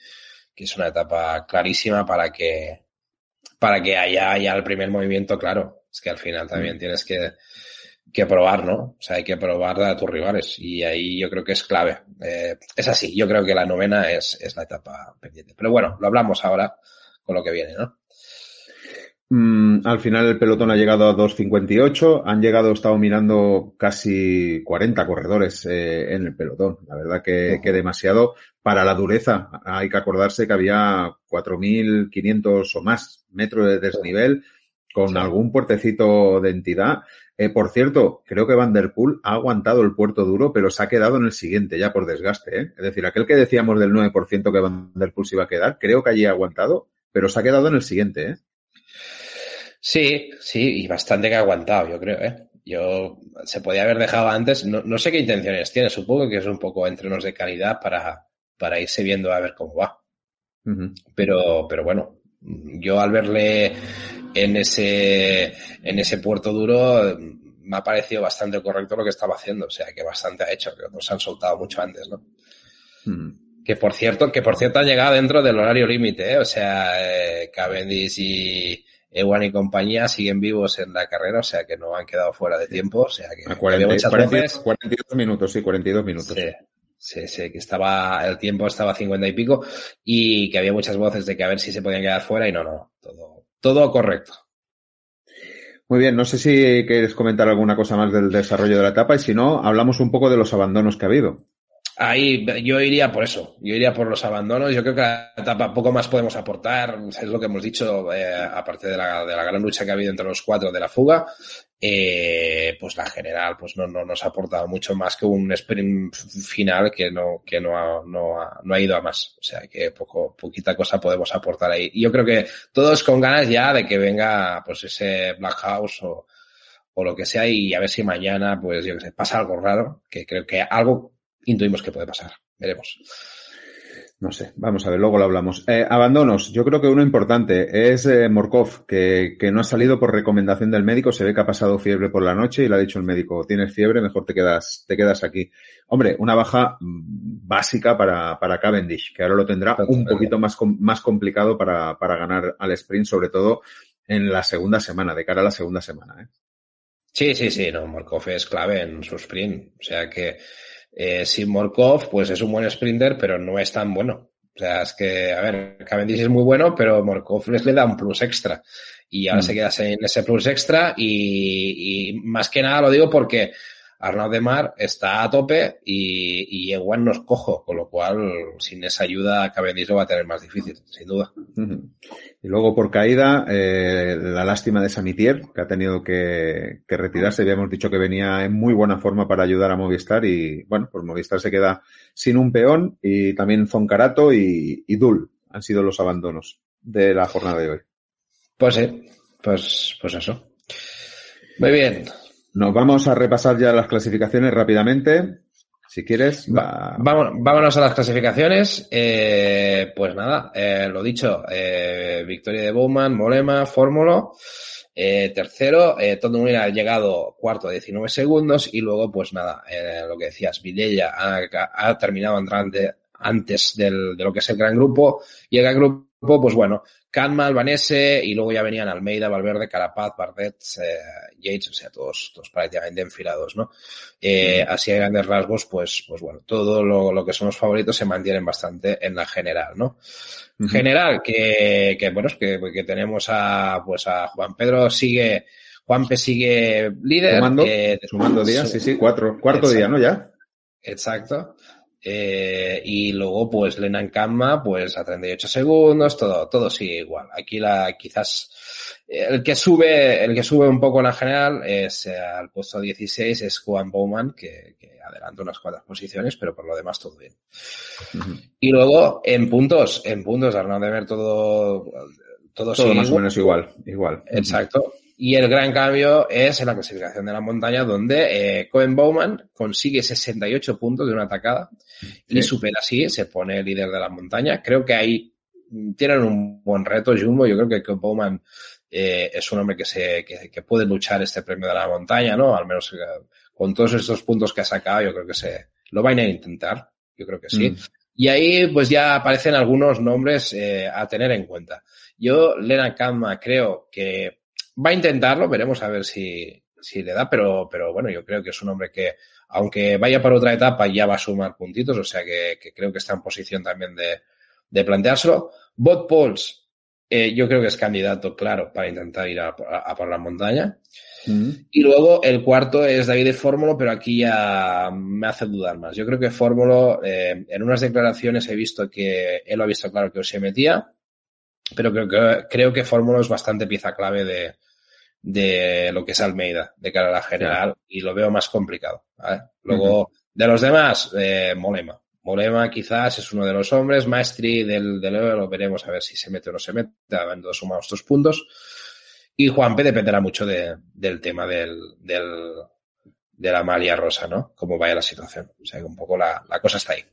que 0.54 0.64
es 0.64 0.76
una 0.76 0.88
etapa 0.88 1.46
clarísima 1.46 2.06
para 2.06 2.30
que, 2.30 2.84
para 3.58 3.82
que 3.82 3.96
haya 3.96 4.38
ya 4.38 4.54
el 4.54 4.64
primer 4.64 4.90
movimiento, 4.90 5.38
claro. 5.38 5.84
Es 5.92 6.00
que 6.00 6.08
al 6.08 6.18
final 6.18 6.48
también 6.48 6.76
mm. 6.76 6.78
tienes 6.78 7.04
que, 7.04 7.32
que 8.12 8.26
probar, 8.26 8.64
¿no? 8.64 8.74
O 8.74 8.96
sea, 8.98 9.16
hay 9.16 9.24
que 9.24 9.36
probar 9.36 9.82
a 9.82 9.96
tus 9.96 10.08
rivales 10.08 10.58
y 10.58 10.82
ahí 10.82 11.20
yo 11.20 11.30
creo 11.30 11.42
que 11.42 11.52
es 11.52 11.64
clave. 11.64 11.98
Eh, 12.20 12.56
es 12.76 12.88
así, 12.88 13.16
yo 13.16 13.26
creo 13.26 13.44
que 13.44 13.54
la 13.54 13.66
novena 13.66 14.10
es, 14.10 14.38
es 14.40 14.54
la 14.56 14.64
etapa 14.64 15.14
pendiente. 15.18 15.54
Pero 15.56 15.70
bueno, 15.70 15.96
lo 16.00 16.06
hablamos 16.06 16.44
ahora 16.44 16.76
con 17.24 17.34
lo 17.34 17.42
que 17.42 17.52
viene, 17.52 17.74
¿no? 17.74 17.96
Mm, 19.34 19.86
al 19.86 19.98
final 19.98 20.26
el 20.26 20.38
pelotón 20.38 20.70
ha 20.70 20.76
llegado 20.76 21.08
a 21.08 21.16
2.58, 21.16 22.22
han 22.26 22.42
llegado, 22.42 22.68
he 22.68 22.74
estado 22.74 22.98
mirando 22.98 23.74
casi 23.78 24.62
40 24.62 25.06
corredores 25.06 25.64
eh, 25.64 26.12
en 26.12 26.26
el 26.26 26.36
pelotón. 26.36 26.80
La 26.86 26.96
verdad 26.96 27.22
que, 27.22 27.58
que, 27.62 27.72
demasiado 27.72 28.34
para 28.60 28.84
la 28.84 28.94
dureza. 28.94 29.48
Hay 29.64 29.88
que 29.88 29.96
acordarse 29.96 30.46
que 30.46 30.52
había 30.52 31.16
4.500 31.30 32.76
o 32.76 32.82
más 32.82 33.24
metros 33.30 33.66
de 33.68 33.78
desnivel 33.78 34.44
con 34.92 35.16
algún 35.16 35.50
puertecito 35.50 36.40
de 36.40 36.50
entidad. 36.50 37.02
Eh, 37.36 37.48
por 37.48 37.70
cierto, 37.70 38.22
creo 38.26 38.46
que 38.46 38.54
Van 38.54 38.72
Der 38.72 38.92
Poel 38.92 39.16
ha 39.22 39.34
aguantado 39.34 39.82
el 39.82 39.94
puerto 39.94 40.24
duro, 40.24 40.52
pero 40.52 40.70
se 40.70 40.82
ha 40.82 40.88
quedado 40.88 41.16
en 41.16 41.24
el 41.24 41.32
siguiente 41.32 41.78
ya 41.78 41.92
por 41.92 42.06
desgaste. 42.06 42.60
¿eh? 42.60 42.72
Es 42.76 42.84
decir, 42.84 43.06
aquel 43.06 43.26
que 43.26 43.34
decíamos 43.34 43.80
del 43.80 43.92
9% 43.92 44.52
que 44.52 44.60
Van 44.60 44.92
Der 44.94 45.12
Poel 45.12 45.26
se 45.26 45.36
iba 45.36 45.44
a 45.44 45.48
quedar, 45.48 45.78
creo 45.78 46.02
que 46.02 46.10
allí 46.10 46.24
ha 46.26 46.30
aguantado, 46.30 46.88
pero 47.10 47.28
se 47.28 47.40
ha 47.40 47.42
quedado 47.42 47.68
en 47.68 47.74
el 47.74 47.82
siguiente. 47.82 48.30
¿eh? 48.30 48.36
Sí, 49.80 50.30
sí, 50.40 50.84
y 50.84 50.86
bastante 50.86 51.28
que 51.28 51.34
ha 51.34 51.40
aguantado, 51.40 51.88
yo 51.88 51.98
creo. 51.98 52.20
¿eh? 52.20 52.48
Yo 52.64 53.18
se 53.44 53.60
podía 53.60 53.82
haber 53.82 53.98
dejado 53.98 54.28
antes. 54.28 54.64
No, 54.64 54.98
sé 54.98 55.10
qué 55.10 55.18
intenciones 55.18 55.72
tiene. 55.72 55.90
Supongo 55.90 56.28
que 56.28 56.36
es 56.36 56.46
un 56.46 56.58
poco 56.58 56.86
entrenos 56.86 57.24
de 57.24 57.34
calidad 57.34 57.80
para, 57.80 58.28
para 58.56 58.78
irse 58.78 59.02
viendo 59.02 59.32
a 59.32 59.40
ver 59.40 59.54
cómo 59.56 59.74
va. 59.74 59.98
Pero, 61.16 61.66
pero 61.68 61.82
bueno, 61.82 62.20
yo 62.40 63.00
al 63.00 63.10
verle 63.10 63.72
en 64.34 64.56
ese, 64.56 65.54
en 65.82 65.98
ese 65.98 66.18
puerto 66.18 66.52
duro 66.52 67.18
me 67.64 67.76
ha 67.76 67.82
parecido 67.82 68.22
bastante 68.22 68.60
correcto 68.62 68.96
lo 68.96 69.04
que 69.04 69.10
estaba 69.10 69.34
haciendo, 69.34 69.66
o 69.66 69.70
sea 69.70 69.86
que 69.94 70.02
bastante 70.02 70.44
ha 70.44 70.52
hecho, 70.52 70.74
que 70.76 70.84
otros 70.84 71.10
han 71.10 71.20
soltado 71.20 71.56
mucho 71.58 71.80
antes, 71.80 72.08
¿no? 72.08 72.22
Hmm. 73.04 73.62
Que 73.64 73.76
por 73.76 73.92
cierto, 73.92 74.32
que 74.32 74.42
por 74.42 74.56
cierto 74.56 74.80
han 74.80 74.86
llegado 74.86 75.14
dentro 75.14 75.42
del 75.42 75.58
horario 75.58 75.86
límite, 75.86 76.32
¿eh? 76.32 76.38
o 76.38 76.44
sea, 76.44 77.42
eh, 77.42 77.50
Cavendish 77.54 78.18
y 78.18 78.84
Ewan 79.10 79.44
y 79.44 79.52
compañía 79.52 80.08
siguen 80.08 80.40
vivos 80.40 80.78
en 80.80 80.92
la 80.92 81.06
carrera, 81.06 81.40
o 81.40 81.44
sea 81.44 81.64
que 81.64 81.76
no 81.76 81.94
han 81.94 82.06
quedado 82.06 82.32
fuera 82.32 82.58
de 82.58 82.66
tiempo, 82.66 83.02
o 83.02 83.08
sea 83.08 83.28
que, 83.30 83.44
42 84.58 85.14
minutos, 85.14 85.52
sí, 85.52 85.62
42 85.62 86.04
minutos. 86.04 86.34
Sí. 86.34 86.50
Sí, 87.04 87.26
sí, 87.26 87.50
que 87.50 87.58
estaba, 87.58 88.24
el 88.28 88.38
tiempo 88.38 88.68
estaba 88.68 88.92
a 88.92 88.94
50 88.94 89.26
y 89.26 89.32
pico 89.32 89.66
y 90.04 90.48
que 90.48 90.58
había 90.58 90.72
muchas 90.72 90.96
voces 90.96 91.26
de 91.26 91.36
que 91.36 91.42
a 91.42 91.48
ver 91.48 91.58
si 91.58 91.72
se 91.72 91.82
podían 91.82 92.00
quedar 92.00 92.22
fuera 92.22 92.46
y 92.46 92.52
no, 92.52 92.62
no, 92.62 92.92
todo, 93.00 93.41
todo 93.62 93.90
correcto. 93.90 94.34
Muy 95.88 96.00
bien, 96.00 96.16
no 96.16 96.24
sé 96.24 96.36
si 96.38 96.84
quieres 96.86 97.14
comentar 97.14 97.48
alguna 97.48 97.76
cosa 97.76 97.96
más 97.96 98.12
del 98.12 98.30
desarrollo 98.30 98.76
de 98.76 98.82
la 98.82 98.88
etapa 98.88 99.14
y 99.14 99.18
si 99.18 99.34
no, 99.34 99.62
hablamos 99.64 100.00
un 100.00 100.10
poco 100.10 100.28
de 100.28 100.36
los 100.36 100.52
abandonos 100.52 100.96
que 100.96 101.06
ha 101.06 101.08
habido. 101.08 101.44
Ahí 101.96 102.46
yo 102.64 102.80
iría 102.80 103.12
por 103.12 103.22
eso, 103.24 103.56
yo 103.60 103.74
iría 103.74 103.92
por 103.92 104.06
los 104.06 104.24
abandonos. 104.24 104.74
Yo 104.74 104.82
creo 104.82 104.94
que 104.94 105.00
la 105.02 105.32
etapa 105.36 105.74
poco 105.74 105.92
más 105.92 106.08
podemos 106.08 106.34
aportar, 106.36 106.98
es 107.08 107.22
lo 107.24 107.38
que 107.38 107.46
hemos 107.46 107.62
dicho, 107.62 108.12
eh, 108.12 108.34
aparte 108.34 108.88
de 108.88 108.96
la, 108.96 109.24
gran 109.24 109.60
lucha 109.60 109.84
que 109.84 109.90
ha 109.90 109.94
habido 109.94 110.10
entre 110.10 110.26
los 110.26 110.42
cuatro 110.42 110.72
de 110.72 110.80
la 110.80 110.88
fuga. 110.88 111.26
Eh, 111.84 112.76
pues 112.78 112.96
la 112.96 113.06
general 113.06 113.56
pues 113.58 113.76
no, 113.76 113.88
no 113.88 114.04
nos 114.04 114.22
ha 114.22 114.28
aportado 114.28 114.68
mucho 114.68 114.94
más 114.94 115.16
que 115.16 115.26
un 115.26 115.50
sprint 115.50 116.14
final 116.14 116.92
que 116.92 117.10
no, 117.10 117.42
ha, 117.44 118.80
ido 118.80 118.96
a 118.96 119.00
más. 119.02 119.36
O 119.38 119.42
sea 119.42 119.66
que 119.66 119.90
poco, 119.90 120.34
poquita 120.36 120.76
cosa 120.76 121.00
podemos 121.00 121.34
aportar 121.34 121.72
ahí. 121.72 121.90
Yo 121.94 122.10
creo 122.12 122.24
que 122.24 122.46
todos 122.72 123.02
con 123.02 123.20
ganas 123.20 123.48
ya 123.48 123.72
de 123.72 123.84
que 123.84 123.98
venga 123.98 124.62
pues 124.64 124.84
ese 124.84 125.34
Black 125.34 125.56
House 125.56 126.02
o, 126.04 126.26
o 126.94 127.04
lo 127.04 127.14
que 127.16 127.26
sea 127.26 127.46
y 127.46 127.74
a 127.74 127.80
ver 127.80 127.88
si 127.88 128.02
mañana 128.02 128.60
pues 128.60 128.84
yo 128.84 128.94
que 128.94 129.00
sé, 129.00 129.12
pasa 129.12 129.38
algo 129.38 129.60
raro, 129.60 130.02
que 130.08 130.24
creo 130.26 130.46
que 130.46 130.62
algo 130.62 131.11
intuimos 131.44 131.82
que 131.82 131.92
puede 131.92 132.06
pasar. 132.06 132.32
Veremos. 132.58 132.98
No 134.22 134.30
sé, 134.30 134.52
vamos 134.54 134.86
a 134.86 134.90
ver, 134.90 135.00
luego 135.00 135.18
lo 135.18 135.24
hablamos. 135.24 135.64
Eh, 135.66 135.84
abandonos, 135.88 136.52
yo 136.52 136.64
creo 136.64 136.80
que 136.80 136.86
uno 136.86 137.02
importante 137.02 137.92
es 137.92 138.06
eh, 138.06 138.28
Morkov, 138.28 138.86
que, 138.86 139.36
que, 139.36 139.50
no 139.50 139.62
ha 139.62 139.64
salido 139.64 139.98
por 139.98 140.12
recomendación 140.12 140.70
del 140.70 140.84
médico, 140.84 141.10
se 141.10 141.24
ve 141.24 141.34
que 141.34 141.40
ha 141.40 141.46
pasado 141.46 141.76
fiebre 141.80 142.08
por 142.08 142.22
la 142.22 142.32
noche 142.32 142.62
y 142.62 142.68
le 142.68 142.76
ha 142.76 142.78
dicho 142.78 143.00
el 143.00 143.04
médico, 143.04 143.44
tienes 143.44 143.74
fiebre, 143.74 144.00
mejor 144.00 144.24
te 144.24 144.32
quedas, 144.32 144.84
te 144.86 144.96
quedas 144.96 145.24
aquí. 145.24 145.50
Hombre, 145.88 146.14
una 146.20 146.36
baja 146.36 146.76
mm, 146.78 147.48
básica 147.48 147.98
para, 147.98 148.38
para 148.38 148.60
Cavendish, 148.60 149.12
que 149.12 149.24
ahora 149.24 149.34
lo 149.34 149.44
tendrá 149.44 149.76
un 149.88 150.04
poquito 150.04 150.38
más, 150.38 150.56
más 150.78 151.00
complicado 151.00 151.58
para, 151.58 151.98
para 151.98 152.16
ganar 152.16 152.54
al 152.60 152.70
sprint, 152.70 153.06
sobre 153.06 153.28
todo 153.28 153.62
en 154.06 154.30
la 154.30 154.44
segunda 154.44 154.78
semana, 154.78 155.16
de 155.16 155.24
cara 155.24 155.40
a 155.40 155.44
la 155.44 155.50
segunda 155.50 155.80
semana. 155.80 156.22
¿eh? 156.22 156.26
Sí, 157.12 157.34
sí, 157.34 157.50
sí, 157.50 157.72
no, 157.72 157.88
Morkov 157.88 158.28
es 158.28 158.46
clave 158.46 158.82
en 158.82 159.02
su 159.02 159.16
sprint, 159.16 159.72
o 159.80 159.82
sea 159.82 160.08
que 160.08 160.38
eh, 160.92 161.24
sin 161.24 161.48
Morkov, 161.48 162.08
pues 162.10 162.30
es 162.30 162.40
un 162.42 162.52
buen 162.52 162.70
sprinter, 162.70 163.16
pero 163.18 163.38
no 163.38 163.58
es 163.58 163.72
tan 163.72 163.92
bueno. 163.94 164.30
O 164.54 164.58
sea, 164.58 164.82
es 164.82 164.92
que, 164.92 165.32
a 165.32 165.40
ver, 165.40 165.78
Cavendish 165.86 166.20
es 166.20 166.28
muy 166.28 166.42
bueno, 166.42 166.74
pero 166.74 167.02
Morkov 167.02 167.48
les 167.48 167.64
le 167.64 167.72
da 167.72 167.86
un 167.86 167.96
plus 167.96 168.20
extra. 168.20 168.62
Y 169.08 169.28
ahora 169.28 169.40
mm. 169.40 169.44
se 169.44 169.54
queda 169.54 169.70
en 169.78 170.04
ese 170.04 170.22
plus 170.22 170.46
extra 170.46 170.94
y, 170.96 172.10
y, 172.10 172.12
más 172.20 172.48
que 172.48 172.62
nada 172.62 172.82
lo 172.82 172.90
digo 172.90 173.08
porque 173.08 173.52
Arnaud 174.02 174.32
de 174.32 174.40
Mar 174.40 174.74
está 174.76 175.22
a 175.22 175.30
tope 175.30 175.78
y, 175.84 176.48
y 176.50 176.72
Ewan 176.72 177.04
nos 177.04 177.20
cojo, 177.20 177.64
con 177.64 177.76
lo 177.76 177.88
cual 177.88 178.32
sin 178.58 178.82
esa 178.82 179.04
ayuda 179.04 179.52
Cavendish 179.52 179.88
lo 179.88 179.94
va 179.94 180.02
a 180.02 180.06
tener 180.06 180.26
más 180.26 180.42
difícil, 180.42 180.76
sin 180.90 181.06
duda. 181.06 181.32
Y 181.56 182.48
luego 182.48 182.74
por 182.74 182.90
caída, 182.90 183.46
eh, 183.48 184.18
la 184.20 184.44
lástima 184.44 184.82
de 184.82 184.88
Samitier, 184.88 185.42
que 185.54 185.60
ha 185.60 185.68
tenido 185.68 186.02
que, 186.02 186.80
que, 186.86 186.96
retirarse. 186.96 187.42
Habíamos 187.42 187.70
dicho 187.70 187.90
que 187.90 187.98
venía 187.98 188.44
en 188.44 188.52
muy 188.54 188.74
buena 188.74 188.98
forma 188.98 189.28
para 189.28 189.44
ayudar 189.44 189.70
a 189.70 189.76
Movistar 189.76 190.24
y 190.24 190.64
bueno, 190.64 190.88
pues 190.90 191.04
Movistar 191.04 191.40
se 191.40 191.52
queda 191.52 191.82
sin 192.12 192.36
un 192.36 192.50
peón 192.50 192.98
y 193.00 193.34
también 193.36 193.68
Zoncarato 193.68 194.32
y, 194.32 194.84
y 194.84 194.96
Dul 194.96 195.30
han 195.50 195.62
sido 195.62 195.80
los 195.84 196.00
abandonos 196.00 196.60
de 196.80 197.14
la 197.14 197.26
jornada 197.26 197.60
de 197.60 197.70
hoy. 197.70 197.78
Pues 198.56 198.74
sí, 198.74 199.06
pues, 199.40 199.96
pues 200.00 200.14
eso. 200.14 200.50
Muy 201.60 201.70
bien. 201.70 202.04
Nos 202.54 202.74
vamos 202.74 203.08
a 203.08 203.14
repasar 203.14 203.58
ya 203.58 203.72
las 203.72 203.86
clasificaciones 203.86 204.52
rápidamente. 204.52 205.40
Si 205.88 206.04
quieres, 206.04 206.48
va... 206.54 206.96
vámonos, 206.98 207.76
a 207.76 207.80
las 207.80 207.94
clasificaciones. 207.94 208.88
Eh, 208.90 209.92
pues 209.94 210.14
nada, 210.14 210.50
eh, 210.54 210.88
lo 210.90 211.02
dicho, 211.02 211.42
eh, 211.50 212.24
victoria 212.26 212.62
de 212.62 212.72
Bowman, 212.72 213.14
Molema, 213.14 213.66
Fórmula. 213.66 214.24
Eh, 214.94 215.32
tercero, 215.34 215.98
eh, 215.98 216.18
todo 216.18 216.44
ha 216.44 216.68
llegado 216.68 217.34
cuarto 217.38 217.68
a 217.68 217.70
19 217.70 218.08
segundos 218.10 218.68
y 218.72 218.80
luego, 218.80 219.10
pues 219.10 219.32
nada, 219.32 219.62
eh, 219.70 220.02
lo 220.06 220.18
que 220.18 220.26
decías, 220.26 220.60
Vidella 220.60 221.14
ha, 221.16 221.40
ha 221.74 221.96
terminado 221.96 222.38
entrante 222.38 222.94
antes 223.14 223.74
del, 223.74 224.16
de 224.16 224.24
lo 224.24 224.32
que 224.32 224.40
es 224.40 224.50
el 224.50 224.58
gran 224.58 224.74
grupo 224.74 225.22
y 225.48 225.56
el 225.56 225.64
gran 225.64 225.76
grupo, 225.76 226.08
pues 226.22 226.54
bueno, 226.54 226.84
Canma, 227.10 227.46
Albanese 227.46 228.20
y 228.24 228.34
luego 228.34 228.52
ya 228.52 228.62
venían 228.62 228.88
Almeida, 228.88 229.28
Valverde, 229.28 229.68
Carapaz, 229.68 230.12
Bardet, 230.16 230.56
eh, 230.80 231.34
Yates, 231.38 231.70
o 231.70 231.72
sea, 231.72 231.90
todos, 231.90 232.30
todos 232.32 232.48
prácticamente 232.50 233.00
enfilados, 233.00 233.56
¿no? 233.56 233.70
Eh, 234.20 234.64
así 234.66 234.92
a 234.92 234.96
grandes 234.96 235.26
rasgos, 235.26 235.66
pues, 235.66 236.04
pues 236.06 236.20
bueno, 236.22 236.40
todo 236.46 236.84
lo, 236.84 237.12
lo, 237.12 237.24
que 237.24 237.32
son 237.32 237.46
los 237.46 237.56
favoritos 237.56 237.96
se 237.96 238.04
mantienen 238.04 238.44
bastante 238.44 239.04
en 239.04 239.16
la 239.16 239.26
general, 239.26 239.72
¿no? 239.76 239.98
General, 240.70 241.20
que, 241.22 241.96
que 241.98 242.10
bueno, 242.10 242.28
es 242.28 242.36
que, 242.36 242.60
que, 242.72 242.84
tenemos 242.84 243.26
a, 243.28 243.82
pues 243.84 244.06
a 244.06 244.28
Juan 244.28 244.54
Pedro 244.54 244.88
sigue, 244.88 245.46
Juanpe 245.84 246.16
sigue 246.16 246.92
líder. 247.02 247.36
Sumando, 247.36 247.64
eh, 247.66 248.00
sumando 248.08 248.44
días, 248.44 248.70
sí, 248.70 248.78
sí, 248.78 248.96
cuatro, 248.96 249.40
cuarto 249.40 249.68
día, 249.68 249.88
¿no? 249.88 249.98
Ya. 249.98 250.30
Exacto. 250.82 251.56
Eh, 252.04 252.82
y 252.84 253.12
luego, 253.12 253.48
pues, 253.48 253.78
Lenan 253.78 254.08
Kamma, 254.08 254.62
pues, 254.62 254.98
a 254.98 255.04
38 255.04 255.46
segundos, 255.46 256.16
todo, 256.16 256.48
todo 256.48 256.68
sigue 256.68 256.98
igual. 256.98 257.28
Aquí 257.32 257.60
la, 257.60 257.96
quizás, 257.96 258.50
el 259.06 259.42
que 259.42 259.54
sube, 259.54 260.24
el 260.24 260.34
que 260.34 260.42
sube 260.42 260.68
un 260.68 260.80
poco 260.80 260.98
en 260.98 261.04
la 261.04 261.12
general 261.12 261.62
es 261.64 262.06
eh, 262.06 262.18
al 262.18 262.50
puesto 262.50 262.80
16 262.80 263.42
es 263.42 263.58
Juan 263.60 263.90
Bowman, 263.90 264.32
que, 264.32 264.74
que, 264.78 264.98
adelanta 265.00 265.42
unas 265.42 265.58
cuantas 265.58 265.82
posiciones, 265.84 266.36
pero 266.36 266.54
por 266.54 266.64
lo 266.64 266.74
demás 266.74 266.98
todo 266.98 267.16
bien. 267.16 267.34
Uh 268.14 268.18
-huh. 268.18 268.50
Y 268.58 268.70
luego, 268.70 269.20
en 269.24 269.48
puntos, 269.48 270.02
en 270.04 270.24
puntos, 270.24 270.54
de 270.54 270.90
ver 270.90 271.06
todo, 271.06 271.84
todo, 272.54 272.72
todo 272.72 272.94
más 272.94 273.10
o 273.10 273.16
menos 273.16 273.36
igual, 273.36 273.74
igual. 273.86 274.22
Exacto. 274.26 274.92
Y 275.16 275.34
el 275.34 275.48
gran 275.48 275.72
cambio 275.72 276.28
es 276.28 276.60
en 276.60 276.66
la 276.66 276.74
clasificación 276.74 277.26
de 277.26 277.32
la 277.32 277.40
montaña, 277.40 277.84
donde 277.84 278.60
eh, 278.60 278.68
Cohen 278.68 278.96
Bowman 278.96 279.50
consigue 279.52 280.02
68 280.02 280.78
puntos 280.78 281.06
de 281.06 281.12
una 281.12 281.24
atacada 281.24 281.70
sí. 282.00 282.22
y 282.28 282.42
supera 282.42 282.80
así, 282.80 283.08
se 283.08 283.26
pone 283.26 283.62
líder 283.62 283.90
de 283.90 284.00
la 284.00 284.08
montaña. 284.08 284.62
Creo 284.62 284.84
que 284.84 284.94
ahí 284.94 285.34
tienen 285.96 286.22
un 286.22 286.62
buen 286.62 286.84
reto, 286.84 287.14
Jumbo. 287.16 287.46
Yo 287.46 287.56
creo 287.56 287.68
que 287.68 287.82
Cohen 287.82 288.00
Bowman 288.00 288.42
eh, 288.90 289.30
es 289.32 289.50
un 289.52 289.60
hombre 289.60 289.76
que, 289.76 289.84
se, 289.84 290.24
que, 290.24 290.50
que, 290.50 290.62
puede 290.62 290.84
luchar 290.84 291.22
este 291.22 291.42
premio 291.42 291.68
de 291.68 291.74
la 291.74 291.88
montaña, 291.88 292.36
¿no? 292.36 292.54
Al 292.54 292.66
menos 292.66 292.92
eh, 292.92 293.24
con 293.54 293.72
todos 293.72 293.94
estos 293.94 294.22
puntos 294.22 294.52
que 294.52 294.60
ha 294.60 294.64
sacado, 294.64 295.02
yo 295.02 295.14
creo 295.14 295.26
que 295.26 295.34
se 295.34 295.66
lo 295.90 296.02
van 296.02 296.18
a 296.18 296.24
intentar. 296.24 296.90
Yo 297.16 297.26
creo 297.26 297.40
que 297.40 297.48
sí. 297.48 297.70
Mm. 297.70 297.76
Y 298.14 298.28
ahí 298.28 298.66
pues 298.66 298.88
ya 298.88 299.14
aparecen 299.14 299.54
algunos 299.54 300.00
nombres 300.00 300.52
eh, 300.52 300.88
a 300.92 301.06
tener 301.06 301.30
en 301.30 301.46
cuenta. 301.46 301.82
Yo, 302.18 302.56
Lena 302.58 302.94
Kama, 302.94 303.40
creo 303.40 303.88
que 303.90 304.41
va 304.76 304.90
a 304.90 304.94
intentarlo, 304.94 305.48
veremos 305.48 305.82
a 305.82 305.88
ver 305.88 306.04
si, 306.04 306.62
si 306.80 307.02
le 307.02 307.12
da, 307.12 307.28
pero, 307.28 307.68
pero 307.70 307.92
bueno, 307.92 308.10
yo 308.10 308.24
creo 308.24 308.42
que 308.42 308.50
es 308.50 308.62
un 308.62 308.70
hombre 308.70 308.90
que, 308.90 309.16
aunque 309.48 309.96
vaya 309.96 310.22
para 310.22 310.36
otra 310.36 310.52
etapa, 310.52 310.86
ya 310.86 311.06
va 311.06 311.16
a 311.16 311.18
sumar 311.18 311.56
puntitos, 311.56 311.96
o 311.98 312.04
sea 312.04 312.24
que, 312.24 312.58
que 312.60 312.72
creo 312.72 312.90
que 312.90 312.98
está 312.98 313.14
en 313.14 313.22
posición 313.22 313.62
también 313.62 313.94
de, 313.94 314.20
de 314.70 314.84
planteárselo. 314.84 315.50
Bot 315.76 316.08
Pauls, 316.08 316.68
eh, 317.08 317.34
yo 317.34 317.46
creo 317.46 317.60
que 317.60 317.66
es 317.66 317.76
candidato, 317.76 318.34
claro, 318.34 318.72
para 318.72 318.88
intentar 318.88 319.28
ir 319.28 319.40
a, 319.40 319.48
a, 319.48 319.90
a 319.90 319.94
por 319.94 320.08
la 320.08 320.18
montaña. 320.18 320.78
Y 321.70 321.82
luego 321.82 322.20
el 322.24 322.42
cuarto 322.42 322.84
es 322.84 323.06
David 323.06 323.26
de 323.26 323.32
Fórmulo, 323.32 323.78
pero 323.78 323.92
aquí 323.92 324.18
ya 324.18 324.90
me 324.92 325.28
hace 325.28 325.46
dudar 325.46 325.78
más. 325.78 325.94
Yo 325.94 326.04
creo 326.04 326.18
que 326.18 326.30
Fórmulo, 326.30 327.00
eh, 327.04 327.44
en 327.46 327.62
unas 327.62 327.80
declaraciones 327.80 328.48
he 328.48 328.56
visto 328.56 328.90
que 328.90 329.36
él 329.46 329.56
lo 329.56 329.62
ha 329.62 329.68
visto 329.68 329.92
claro 329.92 330.10
que 330.10 330.24
se 330.24 330.40
metía, 330.40 330.90
pero 331.74 331.92
creo 331.92 332.08
que, 332.08 332.46
creo 332.48 332.72
que 332.72 332.84
Fórmula 332.84 333.20
es 333.20 333.28
bastante 333.28 333.66
pieza 333.66 333.94
clave 333.94 334.24
de, 334.24 334.54
de 335.22 335.90
lo 335.92 336.04
que 336.04 336.12
es 336.12 336.20
Almeida 336.20 336.74
de 336.76 336.92
cara 336.92 337.08
a 337.08 337.12
la 337.12 337.22
general 337.22 337.74
y 337.88 338.00
lo 338.00 338.14
veo 338.14 338.30
más 338.30 338.48
complicado. 338.48 339.04
¿vale? 339.16 339.42
Luego, 339.62 340.00
uh 340.00 340.04
-huh. 340.04 340.18
de 340.34 340.46
los 340.46 340.60
demás, 340.60 341.10
eh, 341.18 341.54
Molema. 341.56 342.00
Molema 342.24 342.70
quizás 342.70 343.18
es 343.18 343.32
uno 343.32 343.44
de 343.44 343.52
los 343.52 343.72
hombres, 343.72 344.06
Maestri 344.06 344.62
del, 344.62 345.00
del 345.00 345.14
lo 345.14 345.48
veremos 345.48 345.86
a 345.86 345.90
ver 345.90 346.02
si 346.02 346.16
se 346.16 346.30
mete 346.30 346.50
o 346.50 346.52
no 346.52 346.58
se 346.58 346.72
mete, 346.72 346.92
habiendo 347.16 347.52
sumado 347.52 347.80
estos 347.80 348.02
puntos. 348.04 348.46
Y 349.36 349.48
Juanpe 349.48 349.82
dependerá 349.82 350.20
mucho 350.20 350.46
de, 350.46 350.76
del 350.94 351.20
tema 351.20 351.46
del, 351.46 351.76
del, 351.98 352.52
de 353.32 353.50
la 353.50 353.64
malia 353.64 353.96
rosa, 353.96 354.28
¿no? 354.28 354.52
Cómo 354.54 354.78
vaya 354.78 354.94
la 354.94 355.02
situación. 355.02 355.50
O 355.60 355.66
sea 355.66 355.80
que 355.80 355.86
un 355.86 355.96
poco 355.96 356.16
la, 356.16 356.44
la 356.48 356.60
cosa 356.60 356.76
está 356.76 356.92
ahí. 356.92 357.04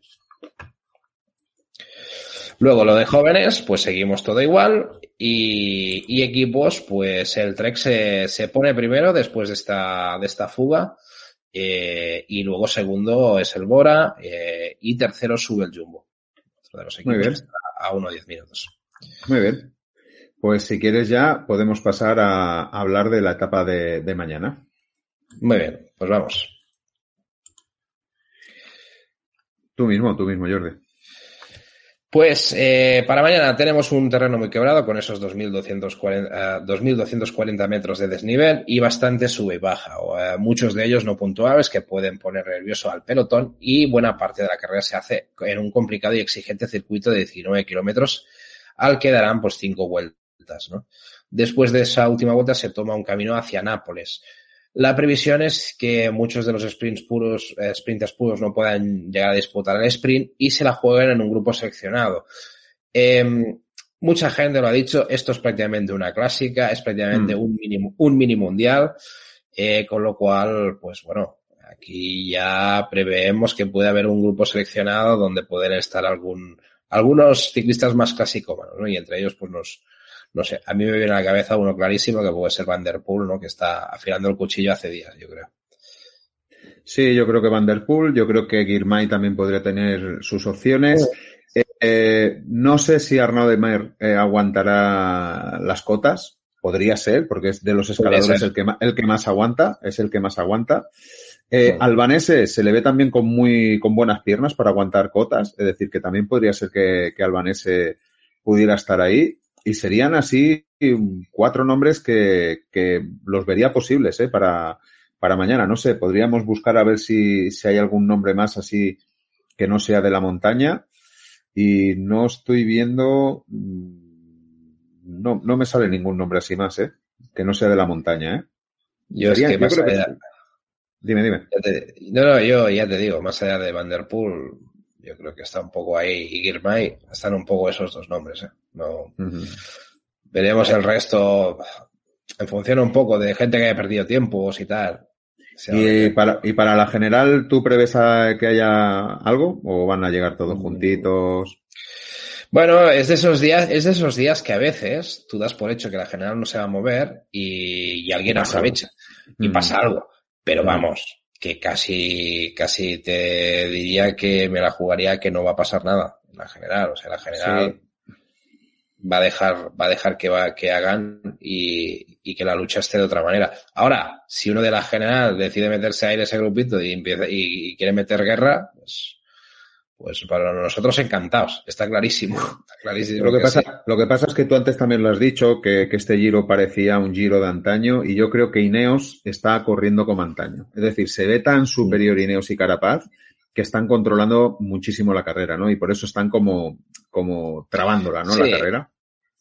Luego 2.59 2.83
lo 2.83 2.93
de 2.93 3.05
jóvenes, 3.05 3.61
pues 3.61 3.81
seguimos 3.81 4.23
todo 4.23 4.41
igual. 4.41 4.99
Y, 5.17 6.03
y 6.07 6.23
equipos, 6.23 6.81
pues 6.81 7.35
el 7.37 7.55
Trek 7.55 7.75
se, 7.75 8.27
se, 8.27 8.49
pone 8.49 8.75
primero 8.75 9.13
después 9.13 9.47
de 9.47 9.53
esta, 9.53 10.17
de 10.19 10.25
esta 10.25 10.47
fuga. 10.49 10.95
Eh, 11.51 12.25
y 12.27 12.43
luego 12.43 12.67
segundo 12.67 13.39
es 13.39 13.55
el 13.55 13.65
Bora. 13.65 14.15
Eh, 14.21 14.77
y 14.81 14.97
tercero 14.97 15.37
sube 15.37 15.65
el 15.65 15.71
Jumbo. 15.77 16.07
De 16.73 16.83
los 16.83 16.99
equipos 16.99 17.15
Muy 17.15 17.23
bien. 17.23 17.33
a 17.79 17.91
1-10 17.91 18.27
minutos. 18.27 18.79
Muy 19.27 19.39
bien. 19.39 19.73
Pues 20.41 20.63
si 20.63 20.79
quieres 20.79 21.09
ya 21.09 21.45
podemos 21.47 21.81
pasar 21.81 22.19
a, 22.19 22.63
a 22.63 22.81
hablar 22.81 23.09
de 23.09 23.21
la 23.21 23.31
etapa 23.31 23.63
de, 23.63 24.01
de 24.01 24.15
mañana. 24.15 24.65
Muy 25.41 25.57
bien, 25.57 25.91
pues 25.97 26.09
vamos. 26.09 26.63
Tú 29.75 29.85
mismo, 29.85 30.15
tú 30.15 30.23
mismo, 30.25 30.45
Jordi. 30.45 30.77
Pues 32.11 32.55
eh, 32.57 33.03
para 33.05 33.21
mañana 33.21 33.55
tenemos 33.55 33.91
un 33.91 34.09
terreno 34.09 34.39
muy 34.39 34.49
quebrado 34.49 34.83
con 34.83 34.97
esos 34.97 35.21
2.240, 35.21 36.63
uh, 36.63 36.65
2.240 36.65 37.67
metros 37.67 37.99
de 37.99 38.07
desnivel 38.07 38.63
y 38.65 38.79
bastante 38.79 39.27
sube 39.27 39.55
y 39.55 39.57
baja. 39.59 39.93
Uh, 40.01 40.39
muchos 40.39 40.73
de 40.73 40.85
ellos 40.85 41.05
no 41.05 41.15
puntuables 41.15 41.69
que 41.69 41.81
pueden 41.81 42.17
poner 42.17 42.47
nervioso 42.47 42.89
al 42.89 43.03
pelotón 43.03 43.57
y 43.59 43.85
buena 43.85 44.17
parte 44.17 44.41
de 44.41 44.47
la 44.47 44.57
carrera 44.57 44.81
se 44.81 44.97
hace 44.97 45.29
en 45.41 45.59
un 45.59 45.69
complicado 45.69 46.15
y 46.15 46.19
exigente 46.19 46.67
circuito 46.67 47.11
de 47.11 47.17
19 47.17 47.63
kilómetros 47.63 48.25
al 48.77 48.97
que 48.97 49.11
darán 49.11 49.39
pues 49.39 49.57
cinco 49.59 49.87
vueltas. 49.87 50.71
¿no? 50.71 50.87
Después 51.29 51.71
de 51.71 51.81
esa 51.81 52.09
última 52.09 52.33
vuelta 52.33 52.55
se 52.55 52.71
toma 52.71 52.95
un 52.95 53.03
camino 53.03 53.35
hacia 53.35 53.61
Nápoles. 53.61 54.23
La 54.79 54.95
previsión 54.95 55.41
es 55.41 55.75
que 55.77 56.09
muchos 56.09 56.45
de 56.45 56.53
los 56.53 56.63
sprints 56.63 57.01
puros, 57.01 57.53
eh, 57.57 57.75
sprinters 57.75 58.13
puros 58.13 58.39
no 58.39 58.53
puedan 58.53 59.11
llegar 59.11 59.31
a 59.31 59.35
disputar 59.35 59.75
el 59.75 59.83
sprint 59.87 60.31
y 60.37 60.51
se 60.51 60.63
la 60.63 60.71
jueguen 60.71 61.09
en 61.09 61.21
un 61.21 61.29
grupo 61.29 61.51
seleccionado. 61.51 62.25
Eh, 62.93 63.57
mucha 63.99 64.29
gente 64.29 64.61
lo 64.61 64.67
ha 64.67 64.71
dicho, 64.71 65.09
esto 65.09 65.33
es 65.33 65.39
prácticamente 65.39 65.91
una 65.91 66.13
clásica, 66.13 66.69
es 66.69 66.81
prácticamente 66.81 67.35
mm. 67.35 67.41
un, 67.41 67.55
mini, 67.55 67.93
un 67.97 68.17
mini 68.17 68.37
mundial, 68.37 68.93
eh, 69.53 69.85
con 69.85 70.01
lo 70.01 70.15
cual, 70.15 70.77
pues 70.79 71.03
bueno, 71.03 71.39
aquí 71.69 72.29
ya 72.29 72.87
preveemos 72.89 73.53
que 73.53 73.65
puede 73.65 73.89
haber 73.89 74.07
un 74.07 74.21
grupo 74.21 74.45
seleccionado 74.45 75.17
donde 75.17 75.43
pueden 75.43 75.73
estar 75.73 76.05
algún, 76.05 76.57
algunos 76.87 77.51
ciclistas 77.51 77.93
más 77.95 78.13
clásicos, 78.13 78.57
¿no? 78.79 78.87
Y 78.87 78.95
entre 78.95 79.19
ellos, 79.19 79.35
pues 79.35 79.51
los, 79.51 79.81
no 80.33 80.43
sé, 80.43 80.61
a 80.65 80.73
mí 80.73 80.85
me 80.85 80.97
viene 80.97 81.11
a 81.11 81.15
la 81.15 81.23
cabeza 81.23 81.57
uno 81.57 81.75
clarísimo 81.75 82.21
que 82.21 82.31
puede 82.31 82.51
ser 82.51 82.65
Van 82.65 82.83
Der 82.83 83.01
Poel, 83.01 83.27
¿no? 83.27 83.39
Que 83.39 83.47
está 83.47 83.85
afilando 83.85 84.29
el 84.29 84.37
cuchillo 84.37 84.73
hace 84.73 84.89
días, 84.89 85.15
yo 85.17 85.27
creo. 85.27 85.47
Sí, 86.83 87.13
yo 87.13 87.27
creo 87.27 87.41
que 87.41 87.49
Van 87.49 87.65
Der 87.65 87.85
Poel, 87.85 88.13
yo 88.13 88.27
creo 88.27 88.47
que 88.47 88.65
Girmay 88.65 89.07
también 89.07 89.35
podría 89.35 89.61
tener 89.61 90.19
sus 90.21 90.45
opciones. 90.47 91.09
Eh, 91.53 91.63
eh, 91.79 92.41
no 92.45 92.77
sé 92.77 92.99
si 92.99 93.19
Arnaud 93.19 93.49
de 93.49 93.57
Mer 93.57 93.91
eh, 93.99 94.13
aguantará 94.13 95.59
las 95.59 95.81
cotas, 95.81 96.39
podría 96.61 96.97
ser, 96.97 97.27
porque 97.27 97.49
es 97.49 97.63
de 97.63 97.73
los 97.73 97.89
escaladores 97.89 98.41
el 98.41 98.53
que, 98.53 98.65
el 98.79 98.95
que 98.95 99.05
más 99.05 99.27
aguanta, 99.27 99.79
es 99.81 99.99
el 99.99 100.09
que 100.09 100.19
más 100.19 100.39
aguanta. 100.39 100.89
Eh, 101.49 101.71
sí. 101.71 101.77
Albanese 101.79 102.47
se 102.47 102.63
le 102.63 102.71
ve 102.71 102.81
también 102.81 103.09
con 103.09 103.25
muy 103.25 103.79
con 103.79 103.95
buenas 103.95 104.21
piernas 104.21 104.53
para 104.53 104.69
aguantar 104.69 105.09
cotas, 105.09 105.55
es 105.57 105.65
decir, 105.65 105.89
que 105.89 105.99
también 105.99 106.27
podría 106.27 106.53
ser 106.53 106.69
que, 106.69 107.13
que 107.15 107.23
Albanese 107.23 107.97
pudiera 108.43 108.75
estar 108.75 109.01
ahí. 109.01 109.37
Y 109.65 109.73
serían 109.73 110.15
así 110.15 110.65
cuatro 111.31 111.65
nombres 111.65 111.99
que, 111.99 112.63
que 112.71 113.05
los 113.25 113.45
vería 113.45 113.73
posibles 113.73 114.19
¿eh? 114.19 114.29
para, 114.29 114.79
para 115.19 115.35
mañana. 115.35 115.67
No 115.67 115.75
sé, 115.75 115.95
podríamos 115.95 116.45
buscar 116.45 116.77
a 116.77 116.83
ver 116.83 116.99
si, 116.99 117.51
si 117.51 117.67
hay 117.67 117.77
algún 117.77 118.07
nombre 118.07 118.33
más 118.33 118.57
así 118.57 118.97
que 119.57 119.67
no 119.67 119.79
sea 119.79 120.01
de 120.01 120.09
la 120.09 120.21
montaña. 120.21 120.85
Y 121.53 121.95
no 121.95 122.27
estoy 122.27 122.63
viendo, 122.63 123.43
no, 123.47 125.41
no 125.43 125.57
me 125.57 125.65
sale 125.65 125.89
ningún 125.89 126.17
nombre 126.17 126.37
así 126.39 126.55
más, 126.55 126.79
¿eh? 126.79 126.91
que 127.35 127.43
no 127.43 127.53
sea 127.53 127.67
de 127.67 127.75
la 127.75 127.85
montaña. 127.85 128.35
¿eh? 128.35 128.43
Yo, 129.09 129.31
es 129.33 129.39
que 129.39 129.57
yo 129.57 129.67
creo 129.67 129.85
allá... 129.85 130.05
que... 130.05 130.17
Dime, 131.01 131.23
dime. 131.23 131.47
Te... 131.61 131.95
no, 132.11 132.23
no, 132.23 132.39
yo 132.41 132.69
ya 132.69 132.87
te 132.87 132.97
digo, 132.97 133.21
más 133.21 133.41
allá 133.41 133.57
de 133.59 133.71
Vanderpool, 133.71 134.59
yo 134.99 135.17
creo 135.17 135.35
que 135.35 135.41
está 135.41 135.61
un 135.61 135.71
poco 135.71 135.97
ahí 135.97 136.27
y 136.31 136.43
Girmay 136.43 136.97
están 137.11 137.33
un 137.33 137.45
poco 137.45 137.69
esos 137.69 137.93
dos 137.93 138.07
nombres. 138.07 138.43
¿eh? 138.43 138.49
No, 138.79 139.01
uh 139.01 139.13
-huh. 139.17 139.47
Veremos 140.23 140.69
el 140.69 140.83
resto 140.83 141.57
en 142.37 142.47
función 142.47 142.79
un 142.79 142.91
poco 142.91 143.19
de 143.19 143.35
gente 143.35 143.57
que 143.57 143.65
haya 143.65 143.75
perdido 143.75 144.05
tiempos 144.05 144.59
y 144.59 144.65
tal. 144.65 145.07
¿Y 145.67 146.09
para, 146.09 146.39
¿Y 146.43 146.53
para 146.53 146.75
la 146.75 146.87
general 146.87 147.47
tú 147.49 147.61
prevés 147.61 147.95
a 147.95 148.37
que 148.39 148.47
haya 148.47 149.15
algo 149.15 149.59
o 149.65 149.85
van 149.85 150.05
a 150.05 150.09
llegar 150.09 150.37
todos 150.37 150.57
juntitos? 150.57 151.61
Bueno, 152.51 152.89
es 152.89 153.09
de 153.09 153.15
esos 153.15 153.41
días, 153.41 153.69
es 153.69 153.83
de 153.83 153.91
esos 153.91 154.15
días 154.15 154.41
que 154.41 154.53
a 154.53 154.57
veces 154.57 155.25
tú 155.27 155.37
das 155.37 155.53
por 155.53 155.69
hecho 155.69 155.89
que 155.89 155.97
la 155.97 156.05
general 156.05 156.39
no 156.39 156.45
se 156.45 156.57
va 156.57 156.63
a 156.63 156.67
mover 156.67 157.23
y, 157.31 158.07
y 158.07 158.11
alguien 158.11 158.37
aprovecha 158.37 158.89
y 159.37 159.49
pasa 159.49 159.77
algo. 159.77 160.07
Pero 160.43 160.63
vamos, 160.63 161.21
que 161.39 161.59
casi, 161.59 162.53
casi 162.55 162.99
te 162.99 163.67
diría 163.67 164.15
que 164.15 164.49
me 164.49 164.61
la 164.61 164.71
jugaría 164.71 165.19
que 165.19 165.29
no 165.29 165.43
va 165.43 165.51
a 165.51 165.55
pasar 165.55 165.83
nada 165.83 166.19
en 166.31 166.37
la 166.37 166.47
general. 166.47 166.91
O 166.91 166.95
sea, 166.95 167.11
la 167.11 167.19
general 167.19 167.79
sí. 167.79 167.88
Va 169.01 169.17
a 169.17 169.21
dejar, 169.21 169.71
va 169.79 169.85
a 169.85 169.89
dejar 169.89 170.17
que 170.17 170.29
va, 170.29 170.53
que 170.53 170.71
hagan 170.71 171.37
y, 171.39 172.17
y, 172.23 172.35
que 172.35 172.45
la 172.45 172.55
lucha 172.55 172.79
esté 172.79 172.97
de 172.97 173.05
otra 173.05 173.23
manera. 173.23 173.51
Ahora, 173.75 174.23
si 174.27 174.49
uno 174.49 174.61
de 174.61 174.71
la 174.71 174.81
general 174.81 175.37
decide 175.37 175.69
meterse 175.69 176.07
ahí 176.07 176.15
en 176.15 176.21
ese 176.21 176.37
grupito 176.37 176.81
y 176.81 176.91
empieza, 176.91 177.27
y, 177.27 177.71
y 177.71 177.77
quiere 177.77 177.93
meter 177.93 178.23
guerra, 178.23 178.71
pues, 178.75 179.17
pues 179.97 180.25
para 180.27 180.53
nosotros 180.53 180.97
encantados, 180.99 181.63
está 181.65 181.87
clarísimo. 181.87 182.35
Está 182.69 182.75
clarísimo 182.81 183.25
lo, 183.25 183.31
que, 183.31 183.37
que 183.37 183.43
pasa, 183.43 183.61
sí. 183.61 183.67
lo 183.87 183.97
que 183.97 184.07
pasa 184.07 184.25
es 184.27 184.33
que 184.33 184.45
tú 184.45 184.55
antes 184.55 184.77
también 184.77 185.03
lo 185.03 185.09
has 185.09 185.19
dicho, 185.19 185.59
que, 185.61 185.89
que, 185.89 185.97
este 185.97 186.17
giro 186.17 186.47
parecía 186.47 186.97
un 186.97 187.13
giro 187.13 187.41
de 187.41 187.47
antaño, 187.47 188.05
y 188.05 188.15
yo 188.15 188.29
creo 188.29 188.51
que 188.51 188.61
Ineos 188.61 189.21
está 189.25 189.61
corriendo 189.63 190.05
como 190.05 190.21
antaño. 190.21 190.69
Es 190.73 190.81
decir, 190.81 191.09
se 191.09 191.27
ve 191.27 191.39
tan 191.39 191.67
superior 191.67 192.17
Ineos 192.17 192.49
y 192.51 192.55
Carapaz 192.55 193.09
que 193.53 193.63
están 193.63 193.87
controlando 193.87 194.55
muchísimo 194.61 195.13
la 195.13 195.25
carrera, 195.25 195.57
¿no? 195.57 195.69
Y 195.69 195.75
por 195.75 195.91
eso 195.91 196.05
están 196.05 196.29
como, 196.29 196.77
como 197.19 197.67
trabándola, 197.69 198.23
¿no? 198.23 198.33
Sí. 198.33 198.49
La 198.49 198.57
carrera. 198.57 198.89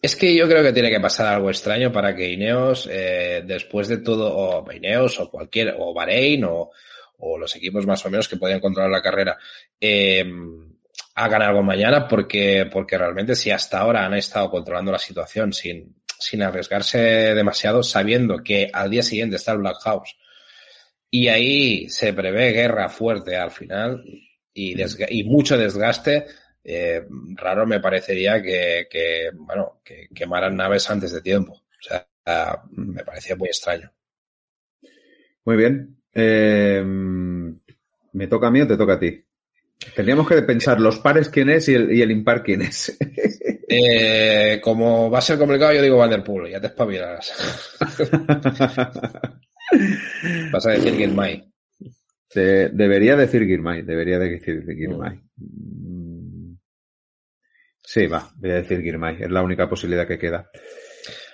Es 0.01 0.15
que 0.15 0.35
yo 0.35 0.49
creo 0.49 0.63
que 0.63 0.73
tiene 0.73 0.91
que 0.91 1.01
pasar 1.01 1.27
algo 1.27 1.51
extraño 1.51 1.91
para 1.91 2.15
que 2.15 2.31
Ineos, 2.31 2.89
eh, 2.91 3.43
después 3.45 3.89
de 3.89 3.99
todo, 3.99 4.33
o 4.33 4.73
Ineos 4.73 5.19
o 5.19 5.29
cualquier, 5.29 5.75
o 5.77 5.93
Bahrein 5.93 6.45
o, 6.45 6.71
o 7.19 7.39
los 7.39 7.55
equipos 7.57 7.85
más 7.85 8.05
o 8.07 8.11
menos 8.11 8.29
que 8.29 8.37
podían 8.37 8.61
controlar 8.61 8.91
la 8.91 9.03
carrera, 9.03 9.37
eh, 9.81 10.25
hagan 11.17 11.43
algo 11.43 11.63
mañana 11.65 12.07
porque, 12.07 12.69
porque 12.73 12.97
realmente 12.97 13.35
si 13.35 13.51
hasta 13.51 13.81
ahora 13.81 14.07
han 14.07 14.15
estado 14.15 14.51
controlando 14.51 14.93
la 14.93 15.01
situación 15.01 15.53
sin, 15.53 15.97
sin 16.07 16.43
arriesgarse 16.43 16.99
demasiado, 17.35 17.83
sabiendo 17.83 18.43
que 18.43 18.71
al 18.73 18.91
día 18.91 19.03
siguiente 19.03 19.35
está 19.35 19.53
el 19.53 19.59
Black 19.59 19.81
House 19.83 20.17
y 21.11 21.27
ahí 21.27 21.89
se 21.89 22.13
prevé 22.13 22.53
guerra 22.53 22.89
fuerte 22.89 23.37
al 23.37 23.51
final 23.51 24.05
y 24.55 25.25
mucho 25.25 25.57
desgaste, 25.57 26.27
eh, 26.65 27.05
raro 27.35 27.67
me 27.67 27.81
parecería 27.81 28.43
que, 28.43 28.87
que, 28.91 29.31
bueno, 29.35 29.81
que 29.85 30.09
quemaran 30.15 30.57
naves 30.57 30.89
antes 30.91 31.13
de 31.13 31.23
tiempo. 31.23 31.53
O 31.53 31.63
sea, 31.81 32.07
me 32.73 33.05
parecía 33.05 33.37
muy 33.37 33.49
extraño. 33.49 33.91
Muy 35.45 35.57
bien. 35.57 35.97
Eh, 36.15 36.83
¿Me 36.85 38.27
toca 38.27 38.49
a 38.49 38.51
mí 38.51 38.61
o 38.61 38.67
te 38.67 38.77
toca 38.77 38.95
a 38.95 38.99
ti? 38.99 39.23
Tendríamos 39.95 40.29
que 40.29 40.43
pensar 40.43 40.81
los 40.81 40.99
pares 40.99 41.29
quién 41.29 41.51
es 41.51 41.69
y 41.69 41.75
el, 41.75 41.93
y 41.93 42.03
el 42.03 42.11
impar 42.11 42.43
quién 42.43 42.63
es. 42.63 42.97
Eh, 43.71 44.61
como 44.63 45.11
va 45.11 45.19
a 45.19 45.21
ser 45.21 45.37
complicado, 45.37 45.75
yo 45.75 45.83
digo 45.83 45.99
Vanderpool, 45.99 46.49
ya 46.49 46.59
te 46.59 46.69
espabilarás. 46.69 47.35
Vas 50.53 50.67
a 50.67 50.71
decir 50.71 50.95
Gilmay. 50.97 51.45
De- 52.35 52.69
debería 52.71 53.17
decir 53.17 53.45
Girmay, 53.45 53.83
debería 53.83 54.19
decir 54.19 54.65
Girmay. 54.67 55.21
Mm. 55.37 55.88
Sí, 57.91 58.07
va, 58.07 58.29
voy 58.37 58.51
a 58.51 58.55
decir 58.57 58.83
Girmay, 58.83 59.17
es 59.23 59.31
la 59.31 59.41
única 59.43 59.67
posibilidad 59.67 60.07
que 60.07 60.19
queda. 60.19 60.51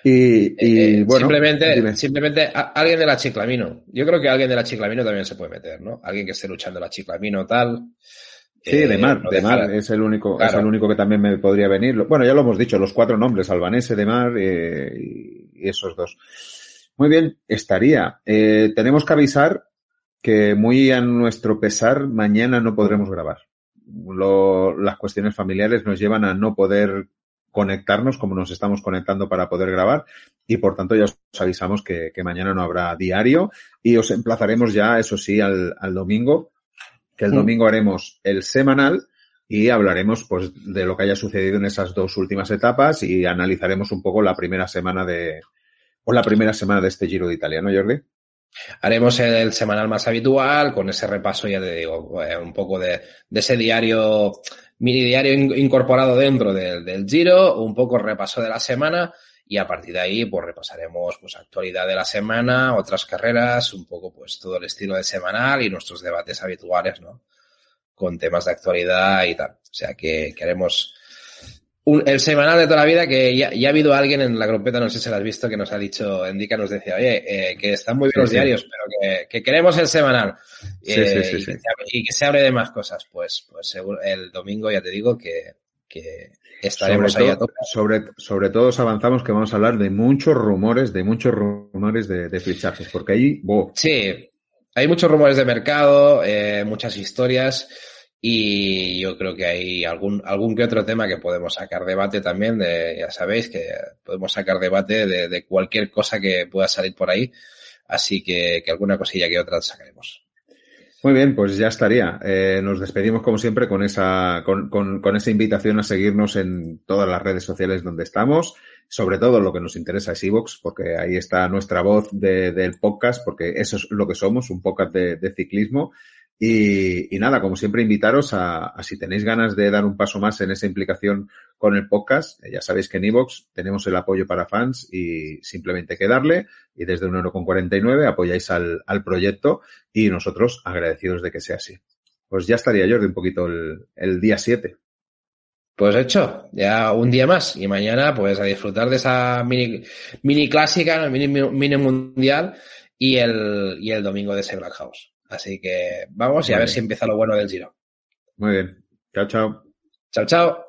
Y, 0.04 0.54
y, 0.56 1.00
Eh, 1.00 1.04
bueno, 1.04 1.26
simplemente, 1.26 1.74
dime. 1.74 1.96
simplemente 1.96 2.42
a- 2.54 2.72
alguien 2.74 2.98
de 3.00 3.06
la 3.06 3.16
Chiclamino. 3.16 3.82
Yo 3.88 4.06
creo 4.06 4.20
que 4.20 4.28
alguien 4.28 4.48
de 4.48 4.54
la 4.54 4.62
Chiclamino 4.62 5.02
también 5.04 5.24
se 5.24 5.34
puede 5.34 5.50
meter, 5.50 5.80
¿no? 5.80 6.00
Alguien 6.04 6.26
que 6.26 6.30
esté 6.32 6.46
luchando 6.46 6.78
la 6.78 6.88
Chiclamino 6.90 7.44
tal. 7.44 7.82
Sí, 8.62 8.76
Eh, 8.76 8.86
de 8.86 8.98
Mar, 8.98 9.20
no 9.22 9.30
de 9.30 9.42
Mar 9.42 9.68
es 9.72 9.90
el 9.90 10.00
único, 10.00 10.36
Claro. 10.36 10.52
es 10.52 10.58
el 10.60 10.66
único 10.66 10.88
que 10.88 10.94
también 10.94 11.20
me 11.20 11.36
podría 11.38 11.66
venir. 11.66 11.96
Bueno, 12.04 12.24
ya 12.24 12.34
lo 12.34 12.42
hemos 12.42 12.56
dicho, 12.56 12.78
los 12.78 12.92
cuatro 12.92 13.16
nombres, 13.18 13.50
Albanese, 13.50 13.96
de 13.96 14.06
Mar 14.06 14.32
eh, 14.38 14.92
y, 14.96 15.50
y 15.64 15.68
esos 15.68 15.96
dos. 15.96 16.16
Muy 16.96 17.08
bien, 17.08 17.36
estaría. 17.48 18.20
Eh, 18.24 18.72
tenemos 18.76 19.04
que 19.04 19.12
avisar 19.12 19.64
que 20.22 20.54
muy 20.54 20.92
a 20.92 21.00
nuestro 21.00 21.58
pesar, 21.58 22.06
mañana 22.06 22.60
no 22.60 22.76
podremos 22.76 23.10
grabar. 23.10 23.38
Lo- 23.86 24.76
las 24.78 24.96
cuestiones 24.96 25.34
familiares 25.34 25.84
nos 25.84 25.98
llevan 25.98 26.24
a 26.24 26.34
no 26.34 26.54
poder 26.54 27.08
conectarnos 27.50 28.18
como 28.18 28.34
nos 28.34 28.50
estamos 28.50 28.82
conectando 28.82 29.28
para 29.28 29.48
poder 29.48 29.70
grabar 29.70 30.04
y 30.46 30.56
por 30.56 30.74
tanto 30.74 30.96
ya 30.96 31.04
os 31.04 31.16
avisamos 31.40 31.82
que, 31.82 32.10
que 32.12 32.24
mañana 32.24 32.52
no 32.52 32.62
habrá 32.62 32.96
diario 32.96 33.50
y 33.82 33.96
os 33.96 34.10
emplazaremos 34.10 34.72
ya, 34.74 34.98
eso 34.98 35.16
sí, 35.16 35.40
al, 35.40 35.74
al 35.78 35.94
domingo, 35.94 36.50
que 37.16 37.26
el 37.26 37.30
domingo 37.36 37.66
haremos 37.66 38.20
el 38.24 38.42
semanal 38.42 39.06
y 39.46 39.68
hablaremos 39.68 40.24
pues 40.24 40.50
de 40.72 40.84
lo 40.84 40.96
que 40.96 41.04
haya 41.04 41.14
sucedido 41.14 41.58
en 41.58 41.66
esas 41.66 41.94
dos 41.94 42.16
últimas 42.16 42.50
etapas 42.50 43.02
y 43.04 43.24
analizaremos 43.24 43.92
un 43.92 44.02
poco 44.02 44.20
la 44.20 44.34
primera 44.34 44.66
semana 44.66 45.04
de 45.04 45.40
o 46.04 46.12
la 46.12 46.22
primera 46.22 46.52
semana 46.52 46.80
de 46.80 46.88
este 46.88 47.06
Giro 47.06 47.28
de 47.28 47.34
Italia, 47.34 47.62
¿no, 47.62 47.70
Jordi? 47.72 48.00
Haremos 48.80 49.18
el 49.20 49.52
semanal 49.52 49.88
más 49.88 50.06
habitual, 50.06 50.72
con 50.72 50.88
ese 50.88 51.06
repaso, 51.06 51.48
ya 51.48 51.60
te 51.60 51.74
digo, 51.74 52.22
eh, 52.22 52.36
un 52.36 52.52
poco 52.52 52.78
de, 52.78 53.00
ese 53.32 53.56
diario, 53.56 54.32
mini 54.78 55.02
diario 55.04 55.32
in- 55.32 55.58
incorporado 55.58 56.16
dentro 56.16 56.52
del, 56.52 56.84
del 56.84 57.06
Giro, 57.08 57.60
un 57.60 57.74
poco 57.74 57.98
repaso 57.98 58.40
de 58.42 58.48
la 58.48 58.60
semana 58.60 59.12
y 59.46 59.58
a 59.58 59.66
partir 59.66 59.92
de 59.92 60.00
ahí 60.00 60.24
pues 60.24 60.44
repasaremos 60.46 61.18
pues 61.20 61.36
actualidad 61.36 61.86
de 61.86 61.94
la 61.96 62.04
semana, 62.04 62.74
otras 62.76 63.04
carreras, 63.04 63.74
un 63.74 63.86
poco 63.86 64.12
pues 64.12 64.38
todo 64.38 64.56
el 64.56 64.64
estilo 64.64 64.94
de 64.96 65.04
semanal 65.04 65.60
y 65.62 65.68
nuestros 65.68 66.00
debates 66.00 66.42
habituales, 66.42 67.00
¿no? 67.00 67.22
Con 67.94 68.18
temas 68.18 68.46
de 68.46 68.52
actualidad 68.52 69.24
y 69.24 69.34
tal. 69.34 69.50
O 69.50 69.58
sea 69.74 69.94
que, 69.94 70.32
que 70.36 70.44
haremos 70.44 70.94
un- 71.84 72.02
el 72.06 72.18
semanal 72.20 72.58
de 72.58 72.64
toda 72.64 72.76
la 72.78 72.84
vida 72.86 73.06
que 73.06 73.36
ya, 73.36 73.52
ya 73.52 73.68
ha 73.68 73.70
habido 73.70 73.92
alguien 73.94 74.20
en 74.22 74.38
la 74.38 74.46
grupeta, 74.46 74.80
no 74.80 74.88
sé 74.88 74.98
si 74.98 75.08
lo 75.10 75.16
has 75.16 75.22
visto, 75.22 75.48
que 75.48 75.56
nos 75.56 75.70
ha 75.72 75.78
dicho, 75.78 76.26
Endica 76.26 76.56
nos 76.56 76.70
decía, 76.70 76.96
oye, 76.96 77.24
eh, 77.52 77.56
que 77.58 77.72
están 77.74 77.96
muy 77.98 78.06
bien 78.06 78.12
Sí, 78.14 78.20
los 78.20 78.30
sí. 78.30 78.34
diarios, 78.36 78.62
pero 78.64 78.84
que, 79.00 79.26
que 79.28 79.42
queremos 79.42 79.76
el 79.78 79.86
semanal. 79.88 80.34
Sí, 80.82 80.92
Eh, 80.92 81.24
sí, 81.24 81.40
sí, 81.40 81.50
y. 81.52 81.54
Que 81.54 81.60
y 81.98 82.04
que 82.04 82.12
se 82.12 82.24
hable 82.24 82.42
de 82.42 82.52
más 82.52 82.70
cosas. 82.70 83.06
Pues, 83.12 83.46
pues 83.50 83.66
seguro, 83.68 84.00
el 84.02 84.30
domingo 84.30 84.70
ya 84.70 84.80
te 84.80 84.90
digo 84.90 85.16
que, 85.18 85.52
que 85.88 86.30
Sobre 86.32 86.68
estaremos 86.68 87.16
ahí 87.16 87.28
a 87.28 87.36
todo, 87.36 87.48
sobre, 87.70 88.02
sobre 88.16 88.48
todo 88.50 88.68
os 88.68 88.80
avanzamos 88.80 89.22
que 89.22 89.32
vamos 89.32 89.52
a 89.52 89.56
hablar 89.56 89.76
de 89.76 89.90
muchos 89.90 90.34
rumores, 90.34 90.92
de 90.92 91.04
muchos 91.04 91.34
rumores 91.34 92.08
de, 92.08 92.28
de 92.30 92.40
fichajes, 92.40 92.88
porque 92.90 93.12
ahí, 93.12 93.40
bo, 93.42 93.72
Sí, 93.76 94.30
hay 94.74 94.88
muchos 94.88 95.10
rumores 95.10 95.36
de 95.36 95.44
mercado, 95.44 96.22
eh, 96.24 96.64
muchas 96.64 96.96
historias 96.96 97.68
y 98.26 99.00
yo 99.00 99.18
creo 99.18 99.34
que 99.34 99.44
hay 99.44 99.84
algún, 99.84 100.22
algún 100.24 100.56
que 100.56 100.64
otro 100.64 100.82
tema 100.82 101.06
que 101.06 101.18
podemos 101.18 101.52
sacar 101.52 101.84
debate 101.84 102.22
también, 102.22 102.56
de, 102.56 102.96
ya 102.98 103.10
sabéis 103.10 103.50
que 103.50 103.66
podemos 104.02 104.32
sacar 104.32 104.58
debate 104.58 105.06
de, 105.06 105.44
cualquier 105.44 105.90
cosa 105.90 106.18
que 106.18 106.46
pueda 106.50 106.66
salir 106.66 106.94
por 106.94 107.10
ahí, 107.10 107.30
así 107.86 108.22
que, 108.22 108.62
que 108.64 108.70
alguna 108.70 108.96
cosilla 108.96 109.28
que 109.28 109.38
otra 109.38 109.60
sacaremos. 109.60 110.24
Muy 111.02 111.12
bien, 111.12 111.36
pues 111.36 111.58
ya 111.58 111.68
estaría. 111.68 112.18
Eh, 112.24 112.62
nos 112.64 112.80
despedimos 112.80 113.20
como 113.20 113.36
siempre 113.36 113.68
con 113.68 113.82
esa, 113.82 114.42
con, 114.42 114.70
con, 114.70 115.02
con 115.02 115.16
esa 115.16 115.30
invitación 115.30 115.78
a 115.80 115.82
seguirnos 115.82 116.36
en 116.36 116.78
todas 116.86 117.06
las 117.06 117.20
redes 117.20 117.44
sociales 117.44 117.82
donde 117.82 118.04
estamos. 118.04 118.54
Sobre 118.88 119.18
todo 119.18 119.38
lo 119.38 119.52
que 119.52 119.60
nos 119.60 119.76
interesa 119.76 120.12
es 120.12 120.24
Evox, 120.24 120.60
porque 120.62 120.96
ahí 120.96 121.16
está 121.16 121.46
nuestra 121.50 121.82
voz 121.82 122.08
de, 122.10 122.52
del 122.52 122.78
podcast, 122.80 123.22
porque 123.22 123.50
eso 123.56 123.76
es 123.76 123.86
lo 123.90 124.08
que 124.08 124.14
somos, 124.14 124.48
un 124.48 124.62
podcast 124.62 124.94
de 124.94 125.34
ciclismo. 125.36 125.92
Y, 126.38 127.14
y, 127.14 127.18
nada, 127.18 127.40
como 127.40 127.56
siempre, 127.56 127.82
invitaros 127.82 128.34
a, 128.34 128.66
a, 128.66 128.82
si 128.82 128.98
tenéis 128.98 129.24
ganas 129.24 129.54
de 129.54 129.70
dar 129.70 129.84
un 129.84 129.96
paso 129.96 130.18
más 130.18 130.40
en 130.40 130.50
esa 130.50 130.66
implicación 130.66 131.30
con 131.56 131.76
el 131.76 131.88
podcast, 131.88 132.44
eh, 132.44 132.50
ya 132.52 132.60
sabéis 132.60 132.88
que 132.88 132.96
en 132.96 133.04
Evox 133.04 133.48
tenemos 133.52 133.86
el 133.86 133.96
apoyo 133.96 134.26
para 134.26 134.46
fans 134.46 134.88
y 134.92 135.38
simplemente 135.42 135.94
hay 135.94 135.98
que 135.98 136.08
darle 136.08 136.46
y 136.74 136.84
desde 136.84 137.06
un 137.06 137.14
euro 137.14 137.32
con 137.32 137.44
49 137.44 138.06
apoyáis 138.06 138.50
al, 138.50 138.82
al 138.86 139.04
proyecto 139.04 139.60
y 139.92 140.08
nosotros 140.10 140.60
agradecidos 140.64 141.22
de 141.22 141.30
que 141.30 141.40
sea 141.40 141.56
así. 141.56 141.78
Pues 142.28 142.46
ya 142.46 142.56
estaría 142.56 142.88
Jordi 142.88 143.06
un 143.06 143.14
poquito 143.14 143.46
el, 143.46 143.86
el 143.94 144.20
día 144.20 144.36
7. 144.36 144.76
Pues 145.76 145.96
hecho, 145.96 146.48
ya 146.52 146.92
un 146.92 147.10
día 147.10 147.26
más 147.26 147.56
y 147.56 147.66
mañana 147.66 148.14
pues 148.14 148.38
a 148.38 148.44
disfrutar 148.44 148.90
de 148.90 148.96
esa 148.96 149.42
mini, 149.44 149.82
mini 150.22 150.48
clásica, 150.48 151.08
mini, 151.08 151.28
mini 151.28 151.76
mundial 151.76 152.54
y 152.98 153.16
el, 153.16 153.78
y 153.80 153.90
el 153.90 154.02
domingo 154.02 154.34
de 154.34 154.40
ese 154.40 154.56
Black 154.56 154.74
House. 154.74 155.13
Así 155.34 155.60
que 155.60 156.06
vamos 156.10 156.48
y 156.48 156.52
a 156.52 156.58
ver 156.58 156.68
si 156.68 156.80
empieza 156.80 157.06
lo 157.06 157.16
bueno 157.16 157.36
del 157.36 157.48
Giro. 157.48 157.74
Muy 158.36 158.52
bien. 158.52 158.84
Chao, 159.14 159.26
chao. 159.26 159.62
Chao, 160.10 160.26
chao. 160.26 160.63